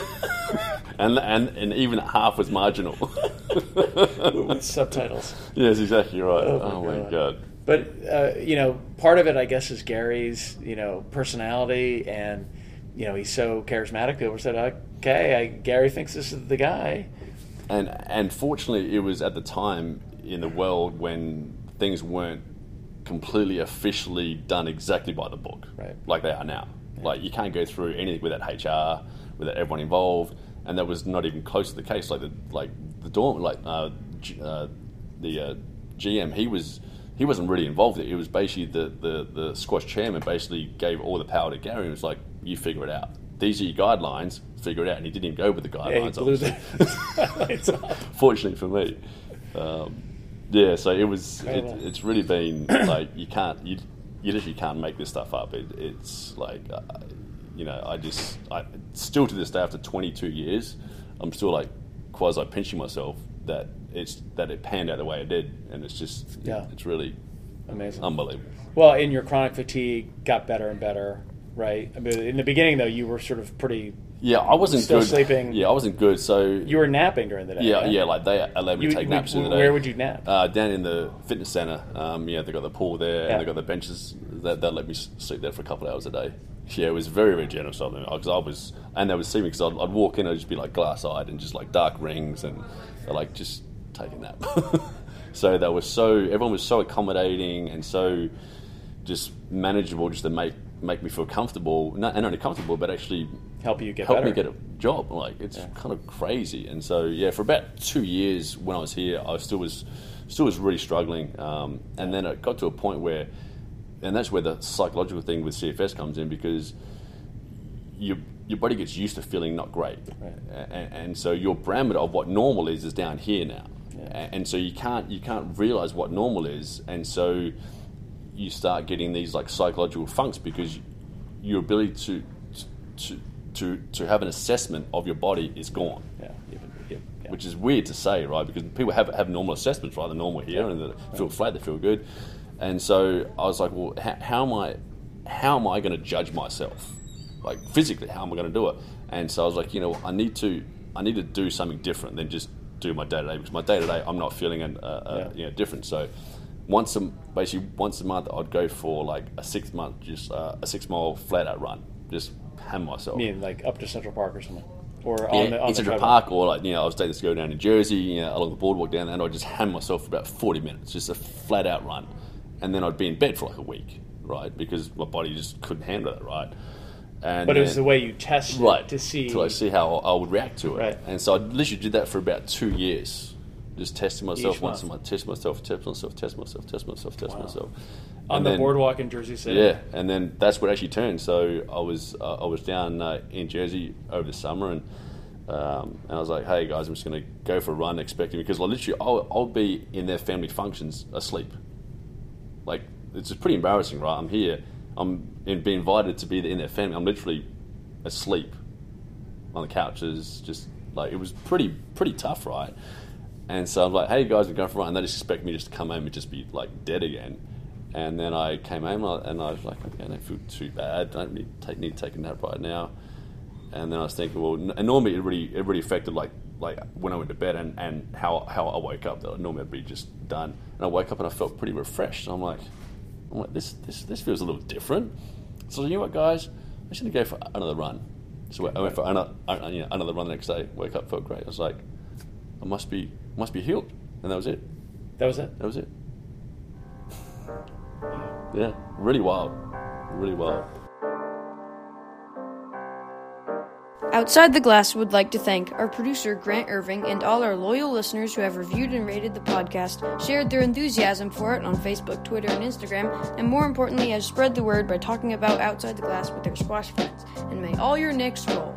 and 0.99 1.19
and 1.19 1.49
and 1.57 1.73
even 1.75 1.99
half 1.99 2.39
was 2.39 2.51
marginal. 2.51 2.97
with 3.75 4.63
subtitles. 4.63 5.35
yes, 5.55 5.79
exactly 5.79 6.21
right. 6.21 6.45
Oh, 6.45 6.61
Oh, 6.63 6.83
my 6.83 6.99
my 6.99 7.03
God. 7.03 7.11
god. 7.11 7.39
But 7.65 7.93
uh, 8.11 8.39
you 8.39 8.57
know, 8.57 8.81
part 8.99 9.19
of 9.19 9.27
it, 9.27 9.37
I 9.37 9.45
guess, 9.45 9.71
is 9.71 9.83
Gary's 9.83 10.57
you 10.63 10.77
know 10.77 11.05
personality, 11.11 12.07
and 12.09 12.47
you 12.95 13.07
know 13.07 13.15
he's 13.15 13.31
so 13.31 13.63
charismatic. 13.63 14.19
People 14.19 14.39
said, 14.39 14.55
"Okay, 14.99 15.35
I, 15.35 15.47
Gary 15.47 15.91
thinks 15.91 16.15
this 16.15 16.33
is 16.33 16.47
the 16.47 16.57
guy." 16.57 17.09
And 17.69 17.89
and 18.09 18.33
fortunately, 18.33 18.95
it 18.95 19.01
was 19.01 19.21
at 19.23 19.35
the 19.35 19.41
time 19.41 20.01
in 20.25 20.41
the 20.41 20.49
world 20.49 20.99
when 20.99 21.57
things 21.79 22.03
weren't 22.03 22.43
completely 23.05 23.59
officially 23.59 24.35
done 24.35 24.67
exactly 24.69 25.13
by 25.13 25.29
the 25.29 25.37
book, 25.37 25.67
Right. 25.77 25.95
Like 26.07 26.23
they 26.23 26.31
are 26.33 26.45
now. 26.45 26.69
Like 27.01 27.23
you 27.23 27.31
can't 27.31 27.53
go 27.55 27.65
through 27.65 27.93
anything 27.95 28.21
without 28.23 28.41
HR, 28.41 29.05
without 29.39 29.57
everyone 29.57 29.81
involved, 29.81 30.35
and 30.67 30.79
that 30.79 30.87
was 30.87 31.07
not 31.07 31.25
even 31.27 31.43
close 31.43 31.71
to 31.71 31.77
the 31.77 31.83
case. 31.83 32.11
Like 32.11 32.21
the 32.21 32.33
like 32.51 32.71
the 33.03 33.11
dorm, 33.11 33.41
like 33.41 33.59
uh, 33.65 33.91
G, 34.21 34.41
uh, 34.43 34.69
the 35.21 35.41
uh, 35.41 35.55
GM, 35.97 36.33
he 36.35 36.47
was. 36.47 36.81
He 37.17 37.25
wasn't 37.25 37.49
really 37.49 37.65
involved. 37.65 37.99
in 37.99 38.05
It 38.07 38.13
It 38.13 38.15
was 38.15 38.29
basically 38.29 38.67
the, 38.67 38.91
the, 39.01 39.27
the 39.33 39.55
squash 39.55 39.87
chairman 39.87 40.21
basically 40.23 40.67
gave 40.77 41.01
all 41.01 41.17
the 41.17 41.25
power 41.25 41.51
to 41.51 41.57
Gary 41.57 41.85
and 41.85 41.91
was 41.91 42.03
like, 42.03 42.19
"You 42.43 42.59
figure 42.59 42.85
it 42.85 42.91
out. 42.91 43.09
These 43.39 43.63
are 43.63 43.65
your 43.65 43.75
guidelines. 43.75 44.41
Figure 44.61 44.85
it 44.85 44.91
out." 44.91 44.99
And 44.99 45.07
he 45.07 45.13
didn't 45.13 45.25
even 45.25 45.37
go 45.37 45.51
with 45.51 45.65
the 45.65 45.79
Yeah, 45.79 45.95
he 45.95 46.01
guidelines. 46.11 46.15
blew 46.17 46.35
obviously 46.35 46.57
the 47.17 47.47
lights 47.49 47.69
off. 47.71 48.17
fortunately 48.19 48.59
for 48.59 48.69
me. 48.69 48.99
Um, 49.55 50.03
yeah, 50.51 50.77
so 50.77 50.91
it 50.91 51.05
was. 51.05 51.43
It, 51.45 51.65
it's 51.83 52.05
really 52.05 52.21
been 52.23 52.67
like 52.67 53.09
you 53.17 53.27
can't 53.27 53.67
you 53.67 53.79
you 54.21 54.33
literally 54.33 54.53
can't 54.55 54.79
make 54.79 54.99
this 54.99 55.09
stuff 55.09 55.33
up. 55.33 55.55
It, 55.55 55.67
it's 55.79 56.37
like 56.37 56.61
uh, 56.71 56.81
you 57.57 57.65
know 57.65 57.83
I 57.87 57.97
just 57.97 58.39
I 58.51 58.65
still 58.93 59.27
to 59.27 59.35
this 59.35 59.51
day 59.51 59.61
after 59.61 59.79
22 59.79 60.29
years 60.29 60.77
I'm 61.21 61.33
still 61.33 61.51
like 61.51 61.69
quasi 62.13 62.45
pinching 62.45 62.79
myself 62.79 63.17
that 63.47 63.69
it's 63.93 64.21
that 64.35 64.51
it 64.51 64.63
panned 64.63 64.91
out 64.91 64.99
the 64.99 65.05
way 65.05 65.21
it 65.23 65.29
did, 65.29 65.53
and 65.71 65.85
it's 65.85 65.99
just 65.99 66.39
Yeah. 66.43 66.67
it's 66.73 66.85
really 66.85 67.17
Amazing. 67.69 68.03
unbelievable. 68.05 68.51
well, 68.75 68.93
in 68.95 69.11
your 69.11 69.23
chronic 69.23 69.55
fatigue, 69.55 70.25
got 70.25 70.47
better 70.47 70.69
and 70.69 70.79
better, 70.79 71.23
right? 71.55 71.91
I 71.97 72.01
mean, 72.01 72.19
in 72.19 72.37
the 72.37 72.43
beginning, 72.45 72.77
though, 72.79 72.85
you 72.85 73.07
were 73.07 73.19
sort 73.19 73.41
of 73.41 73.57
pretty. 73.59 73.95
Yeah, 74.21 74.39
I 74.39 74.55
wasn't 74.55 74.83
Still 74.83 75.01
good. 75.01 75.09
sleeping. 75.09 75.53
Yeah, 75.53 75.69
I 75.69 75.73
wasn't 75.73 75.99
good. 75.99 76.19
So 76.21 76.45
You 76.47 76.79
were 76.79 76.87
napping 76.87 77.29
during 77.29 77.47
the 77.47 77.55
day. 77.55 77.61
yeah, 77.63 77.77
right? 77.81 77.91
yeah, 77.91 78.05
like 78.05 78.25
they 78.25 78.47
allowed 78.57 78.79
me 78.79 78.85
You, 78.87 78.91
to 78.91 78.97
take 78.97 79.09
naps 79.09 79.35
in 79.35 79.43
the 79.45 79.51
day. 79.51 79.57
where 79.57 79.73
would 79.73 79.85
you 79.87 79.95
nap? 79.95 80.23
Uh, 80.27 80.47
down 80.49 80.71
in 80.71 80.83
the 80.83 81.11
fitness 81.27 81.49
center. 81.51 81.83
Um, 81.95 82.29
yeah, 82.29 82.43
they 82.43 82.51
got 82.53 82.63
the 82.63 82.71
pool 82.71 82.99
there, 82.99 83.25
Yeah. 83.27 83.33
and 83.33 83.41
they 83.41 83.45
got 83.45 83.55
the 83.57 83.63
benches. 83.63 84.15
That 84.43 84.61
that 84.63 84.75
let 84.75 84.87
me 84.89 84.95
sleep 84.95 85.41
there 85.43 85.53
for 85.53 85.63
a 85.63 85.65
couple 85.65 85.87
of 85.87 85.95
hours 85.95 86.07
a 86.07 86.11
day. 86.11 86.33
Yeah, 86.71 86.89
it 86.89 86.95
was 86.95 87.07
very 87.07 87.35
very 87.35 87.47
generous 87.47 87.81
of 87.81 87.93
them 87.93 88.05
because 88.05 88.29
I 88.29 88.39
was, 88.39 88.73
and 88.97 89.09
they 89.11 89.15
would 89.15 89.27
see 89.27 89.39
me 89.41 89.45
because 89.51 89.61
I'd, 89.61 89.79
I'd 89.79 89.91
walk 89.91 90.19
in, 90.19 90.27
I'd 90.27 90.35
just 90.35 90.49
be 90.49 90.57
like 90.57 90.73
glass 90.73 91.05
eyed 91.05 91.29
and 91.29 91.39
just 91.39 91.55
like 91.55 91.71
dark 91.73 91.95
rings, 92.01 92.45
and 92.45 92.63
they're 93.05 93.15
like 93.15 93.33
just 93.35 93.63
take 93.93 94.13
a 94.13 94.17
nap. 94.17 94.43
so 95.33 95.59
they 95.59 95.69
were 95.69 95.81
so 95.81 96.17
everyone 96.19 96.53
was 96.53 96.63
so 96.63 96.81
accommodating 96.81 97.69
and 97.69 97.85
so 97.85 98.29
just 99.05 99.31
manageable, 99.51 100.09
just 100.11 100.23
to 100.23 100.31
make 100.31 100.55
make 100.83 101.03
me 101.03 101.09
feel 101.09 101.25
comfortable, 101.27 101.95
not, 101.97 102.15
and 102.15 102.23
not 102.23 102.27
only 102.27 102.39
comfortable, 102.39 102.77
but 102.77 102.91
actually 102.91 103.29
Help 103.63 103.81
you 103.81 103.93
get 103.95 104.07
help 104.07 104.19
better. 104.19 104.27
me 104.29 104.33
get 104.35 104.47
a 104.47 104.53
job. 104.79 105.11
Like 105.11 105.41
it's 105.41 105.57
Yeah. 105.57 105.69
kind 105.75 105.93
of 105.93 106.07
crazy. 106.07 106.67
And 106.67 106.85
so 106.85 107.07
yeah, 107.07 107.31
for 107.31 107.43
about 107.43 107.77
two 107.79 108.03
years 108.03 108.57
when 108.59 108.77
I 108.77 108.81
was 108.81 108.93
here, 108.93 109.23
I 109.27 109.37
still 109.39 109.59
was 109.59 109.85
still 110.29 110.45
was 110.45 110.59
really 110.59 110.79
struggling. 110.79 111.39
Um, 111.41 111.81
and 111.97 112.13
then 112.13 112.27
it 112.27 112.43
got 112.43 112.59
to 112.59 112.67
a 112.67 112.71
point 112.71 113.01
where, 113.01 113.27
and 114.07 114.17
that's 114.17 114.31
where 114.33 114.43
the 114.43 114.61
psychological 114.61 115.21
thing 115.23 115.45
with 115.45 115.55
CFS 115.55 115.95
comes 115.97 116.19
in 116.19 116.29
because 116.29 116.75
your 117.99 118.17
your 118.49 118.59
body 118.59 118.77
gets 118.77 118.97
used 118.97 119.17
to 119.17 119.23
feeling 119.23 119.57
not 119.57 119.73
great, 119.73 119.99
Right. 120.21 120.33
and, 120.71 120.93
and 120.95 121.19
so 121.19 121.33
your 121.33 121.57
parameter 121.57 121.97
of 121.97 122.13
what 122.13 122.29
normal 122.29 122.69
is 122.69 122.85
is 122.85 122.93
down 122.93 123.19
here 123.19 123.45
now, 123.45 123.67
Yeah. 123.99 124.29
And 124.33 124.47
so 124.47 124.57
you 124.57 124.73
can't 124.73 125.11
you 125.11 125.21
can't 125.21 125.59
realize 125.59 125.93
what 125.95 126.13
normal 126.13 126.47
is, 126.47 126.81
and 126.87 127.07
so 127.07 127.51
you 128.35 128.51
start 128.51 128.87
getting 128.87 129.13
these 129.13 129.35
like 129.35 129.49
psychological 129.49 130.07
funks 130.07 130.39
because 130.39 130.79
your 131.43 131.59
ability 131.61 131.95
to 132.05 132.23
to 132.99 133.21
to 133.55 133.77
to 133.93 134.07
have 134.07 134.23
an 134.23 134.29
assessment 134.29 134.87
of 134.93 135.07
your 135.07 135.17
body 135.17 135.53
is 135.57 135.71
gone 135.71 136.03
Yeah. 136.21 136.31
Yep, 136.53 136.61
yep, 136.91 137.01
yeah. 137.25 137.31
which 137.31 137.45
is 137.47 137.57
weird 137.57 137.87
to 137.87 137.95
say, 137.95 138.27
right? 138.27 138.47
Because 138.47 138.63
people 138.75 138.93
have 138.93 139.09
have 139.15 139.29
normal 139.29 139.55
assessments, 139.55 139.97
right? 139.97 140.07
They're 140.07 140.15
normal 140.15 140.43
here, 140.43 140.69
and 140.69 140.81
they 140.81 141.17
feel 141.17 141.29
flat, 141.31 141.55
they 141.55 141.59
feel 141.61 141.79
good, 141.79 142.05
and 142.61 142.81
so 142.81 143.31
I 143.39 143.43
was 143.43 143.61
like, 143.61 143.73
well, 143.73 143.95
how, 144.01 144.17
how 144.21 144.47
am 144.47 144.53
I, 144.55 144.77
how 145.27 145.59
am 145.59 145.67
I 145.67 145.81
going 145.81 145.93
to 145.93 145.99
judge 146.03 146.33
myself, 146.33 146.91
like 147.43 147.59
physically? 147.73 148.09
How 148.09 148.23
am 148.23 148.33
I 148.33 148.37
going 148.37 148.47
to 148.49 148.53
do 148.53 148.69
it? 148.69 148.77
And 149.11 149.31
so 149.31 149.43
I 149.43 149.47
was 149.47 149.55
like, 149.57 149.75
you 149.75 149.81
know, 149.81 149.95
I 150.05 150.11
need 150.13 150.35
to, 150.37 150.63
I 150.95 151.03
need 151.03 151.15
to 151.17 151.23
do 151.23 151.51
something 151.51 151.79
different 151.79 152.17
than 152.17 152.29
just 152.29 152.49
do 152.81 152.93
my 152.95 153.05
day 153.05 153.23
to 153.23 153.27
day 153.29 153.37
because 153.37 153.53
my 153.53 153.63
day 153.63 153.81
to 153.81 153.87
day, 153.87 154.03
I'm 154.07 154.19
not 154.19 154.33
feeling 154.33 154.63
an, 154.63 154.79
uh, 154.83 154.87
uh, 154.87 155.17
Yeah. 155.31 155.37
you 155.37 155.45
know 155.47 155.51
different. 155.53 155.85
So 155.87 156.09
once 156.69 156.97
a 156.97 157.01
basically 157.01 157.69
once 157.77 158.01
a 158.01 158.05
month, 158.05 158.29
I'd 158.33 158.51
go 158.51 158.69
for 158.69 159.05
like 159.05 159.25
a 159.39 159.43
six 159.45 159.73
month, 159.73 160.01
just 160.01 160.31
uh, 160.33 160.57
a 160.61 160.67
six 160.67 160.89
mile 160.89 161.15
flat 161.17 161.47
out 161.47 161.61
run, 161.61 161.85
just 162.11 162.33
hammer 162.69 162.87
myself. 162.87 163.17
I 163.17 163.19
mean, 163.19 163.41
like 163.41 163.65
up 163.65 163.79
to 163.79 163.87
Central 163.87 164.13
Park 164.13 164.35
or 164.35 164.43
something, 164.43 164.65
or 165.05 165.17
Yeah, 165.33 165.39
on 165.39 165.51
the 165.51 165.63
on 165.63 165.69
in 165.69 165.75
Central. 165.77 165.99
Park, 165.99 166.33
or 166.33 166.47
like 166.47 166.65
you 166.65 166.73
know, 166.73 166.83
I 166.83 166.85
was 166.85 166.95
taking 166.97 167.11
this 167.11 167.21
go 167.23 167.35
down 167.35 167.53
in 167.53 167.59
Jersey, 167.59 167.95
you 167.97 168.21
know, 168.23 168.37
along 168.37 168.51
the 168.51 168.57
boardwalk 168.57 168.91
down 168.91 169.07
there, 169.07 169.15
and 169.15 169.23
I'd 169.23 169.33
just 169.33 169.45
hammer 169.45 169.73
myself 169.73 170.03
for 170.03 170.09
about 170.09 170.27
forty 170.27 170.61
minutes, 170.61 170.93
just 170.93 171.09
a 171.09 171.15
flat 171.15 171.67
out 171.67 171.87
run, 171.87 172.07
and 172.61 172.75
then 172.75 172.83
I'd 172.85 172.97
be 172.99 173.07
in 173.09 173.19
bed 173.19 173.39
for 173.39 173.49
like 173.49 173.59
a 173.59 173.63
week, 173.63 174.01
right? 174.23 174.57
Because 174.57 174.95
my 174.97 175.05
body 175.05 175.35
just 175.35 175.61
couldn't 175.61 175.85
handle 175.85 176.13
it, 176.13 176.23
right? 176.23 176.53
And 177.23 177.47
But 177.47 177.57
it 177.57 177.61
was 177.61 177.75
the 177.75 177.83
way 177.85 177.99
you 177.99 178.13
tested 178.13 178.61
right 178.61 178.87
to 178.89 178.99
see. 178.99 179.29
to 179.31 179.39
like 179.41 179.51
see 179.51 179.69
how 179.71 179.97
I 179.97 180.13
would 180.15 180.31
react 180.31 180.59
to 180.61 180.77
it, 180.77 180.79
Right. 180.81 180.99
and 181.07 181.21
so 181.21 181.35
I 181.35 181.39
literally 181.39 181.83
did 181.83 181.93
that 181.93 182.09
for 182.09 182.19
about 182.19 182.47
two 182.47 182.71
years, 182.71 183.35
just 183.79 183.97
testing 183.97 184.27
myself 184.27 184.57
Each 184.57 184.63
once 184.63 184.83
a 184.83 184.87
month. 184.87 185.01
month, 185.01 185.09
test 185.11 185.27
myself, 185.27 185.63
test 185.63 185.87
myself, 185.87 186.15
test 186.15 186.37
myself, 186.39 186.67
test 186.67 186.87
myself, 186.87 187.17
test 187.17 187.35
Wow. 187.37 187.43
myself. 187.43 187.71
on 188.29 188.43
the 188.43 188.51
then- 188.51 188.59
boardwalk 188.59 188.99
in 188.99 189.09
Jersey 189.09 189.37
City. 189.37 189.57
yeah, 189.59 189.79
and 189.93 190.11
then 190.11 190.35
that's 190.39 190.61
what 190.61 190.69
actually 190.71 190.89
turned. 190.89 191.21
So 191.21 191.63
I 191.73 191.79
was 191.81 192.17
uh, 192.21 192.35
I 192.35 192.47
was 192.47 192.61
down 192.61 193.01
uh, 193.01 193.21
in 193.31 193.49
Jersey 193.49 193.95
over 194.11 194.25
the 194.27 194.33
summer, 194.33 194.73
and 194.73 194.83
um, 195.49 195.99
and 196.09 196.13
I 196.13 196.19
was 196.19 196.29
like, 196.29 196.45
hey 196.45 196.67
guys, 196.67 196.89
I'm 196.89 196.95
just 196.95 197.07
going 197.07 197.23
to 197.23 197.29
go 197.45 197.61
for 197.61 197.71
a 197.71 197.75
run, 197.75 197.99
expecting 198.01 198.41
because 198.41 198.59
like, 198.59 198.71
literally 198.71 198.99
I'll, 199.01 199.27
I'll 199.31 199.47
be 199.47 199.87
in 199.93 200.07
their 200.07 200.19
family 200.19 200.49
functions 200.49 201.07
asleep. 201.13 201.53
Like 202.67 202.83
it's 203.15 203.29
just 203.29 203.41
pretty 203.41 203.55
embarrassing, 203.55 204.01
right? 204.01 204.19
I'm 204.19 204.29
here, 204.29 204.63
I'm 204.97 205.37
in, 205.47 205.63
being 205.63 205.79
invited 205.79 206.19
to 206.19 206.27
be 206.27 206.39
in 206.39 206.59
their 206.59 206.69
family. 206.69 206.97
I'm 206.97 207.05
literally 207.05 207.47
asleep 208.05 208.55
on 209.55 209.67
the 209.67 209.73
couches, 209.73 210.43
just 210.45 210.69
like 210.95 211.13
it 211.13 211.17
was 211.17 211.33
pretty 211.33 211.75
pretty 211.95 212.13
tough, 212.13 212.45
right? 212.45 212.75
And 213.49 213.69
so 213.69 213.87
I'm 213.87 213.93
like, 213.93 214.09
hey 214.09 214.25
guys, 214.25 214.49
we're 214.49 214.55
going 214.55 214.69
for 214.69 214.79
a 214.79 214.81
run. 214.81 214.89
And 214.89 214.97
they 214.97 215.03
just 215.03 215.17
expect 215.17 215.45
me 215.45 215.53
just 215.53 215.71
to 215.71 215.73
come 215.73 215.91
home 215.91 216.05
and 216.05 216.13
just 216.13 216.31
be 216.31 216.47
like 216.53 216.85
dead 216.85 217.03
again. 217.03 217.39
And 217.95 218.19
then 218.19 218.35
I 218.35 218.57
came 218.59 218.83
home 218.83 219.05
and 219.05 219.41
I, 219.41 219.53
was 219.53 219.65
like, 219.65 219.79
okay, 219.87 220.05
I 220.05 220.09
don't 220.09 220.23
feel 220.23 220.39
too 220.49 220.71
bad. 220.71 221.13
Don't 221.13 221.33
need, 221.33 221.49
take, 221.63 221.79
need 221.79 221.97
to 221.97 222.05
take 222.05 222.17
a 222.17 222.19
nap 222.19 222.43
right 222.43 222.61
now. 222.61 222.91
And 223.73 223.93
then 223.93 223.99
I 223.99 224.03
was 224.03 224.15
thinking, 224.15 224.41
well, 224.41 224.55
and 224.55 224.87
normally 224.87 225.15
it 225.15 225.21
really 225.21 225.55
it 225.55 225.65
really 225.67 225.81
affected 225.81 226.15
like 226.15 226.31
like 226.59 226.79
when 226.95 227.13
I 227.13 227.17
went 227.17 227.29
to 227.29 227.35
bed 227.35 227.57
and, 227.57 227.79
and 227.79 228.15
how 228.15 228.47
how 228.49 228.69
I 228.69 228.79
woke 228.79 229.07
up. 229.07 229.21
That 229.21 229.39
normally 229.39 229.63
I'd 229.63 229.71
be 229.71 229.83
just 229.83 230.29
done. 230.29 230.57
And 230.75 230.83
I 230.83 230.87
woke 230.87 231.13
up 231.13 231.19
and 231.19 231.27
I 231.27 231.31
felt 231.31 231.59
pretty 231.59 231.73
refreshed. 231.73 232.29
I'm 232.29 232.41
like, 232.41 232.61
I'm 233.31 233.39
like 233.39 233.53
this 233.53 233.73
this 233.73 234.05
this 234.05 234.21
feels 234.21 234.41
a 234.41 234.45
little 234.45 234.63
different. 234.63 235.13
So 235.69 235.83
you 235.83 235.91
know 235.91 236.01
what, 236.01 236.13
guys, 236.13 236.49
I 236.91 236.95
should 236.95 237.13
go 237.13 237.25
for 237.25 237.39
another 237.55 237.75
run. 237.75 238.05
So 238.51 238.69
I 238.69 238.81
went 238.81 238.95
for 238.95 239.05
another 239.07 239.35
you 239.71 239.81
know, 239.81 239.89
another 239.91 240.15
run 240.15 240.27
the 240.29 240.35
next 240.35 240.47
day. 240.47 240.69
Woke 240.75 240.95
up, 240.95 241.11
felt 241.11 241.25
great. 241.25 241.43
I 241.43 241.47
was 241.47 241.59
like, 241.59 241.77
I 242.63 242.65
must 242.65 242.91
be 242.91 243.11
must 243.37 243.53
be 243.53 243.61
healed, 243.61 243.93
and 244.23 244.31
that 244.31 244.37
was 244.37 244.47
it. 244.47 244.61
that 245.19 245.27
was 245.27 245.39
it. 245.39 245.59
That 245.59 245.67
was 245.67 245.77
it. 245.77 245.89
Yeah, 248.55 248.73
really 248.99 249.21
wild, 249.21 249.53
really 250.13 250.35
wild. 250.35 250.65
Outside 254.17 254.55
the 254.55 254.61
Glass 254.61 254.95
would 254.95 255.13
like 255.13 255.31
to 255.33 255.39
thank 255.39 255.73
our 255.73 255.89
producer 255.89 256.35
Grant 256.35 256.71
Irving 256.71 257.05
and 257.05 257.23
all 257.23 257.43
our 257.43 257.55
loyal 257.55 257.93
listeners 257.93 258.35
who 258.35 258.41
have 258.41 258.57
reviewed 258.57 258.95
and 258.95 259.07
rated 259.07 259.35
the 259.35 259.41
podcast, 259.41 260.01
shared 260.27 260.49
their 260.49 260.63
enthusiasm 260.63 261.29
for 261.29 261.55
it 261.55 261.67
on 261.67 261.77
Facebook, 261.77 262.25
Twitter, 262.25 262.49
and 262.49 262.65
Instagram, 262.65 263.13
and 263.37 263.47
more 263.47 263.67
importantly, 263.67 264.09
has 264.09 264.25
spread 264.25 264.55
the 264.55 264.65
word 264.65 264.89
by 264.89 264.97
talking 264.97 265.35
about 265.35 265.61
Outside 265.61 265.99
the 265.99 266.03
Glass 266.03 266.31
with 266.31 266.45
their 266.45 266.57
squash 266.57 266.93
friends. 266.93 267.27
And 267.51 267.61
may 267.61 267.75
all 267.75 267.99
your 267.99 268.15
nicks 268.15 268.47
roll. 268.47 268.75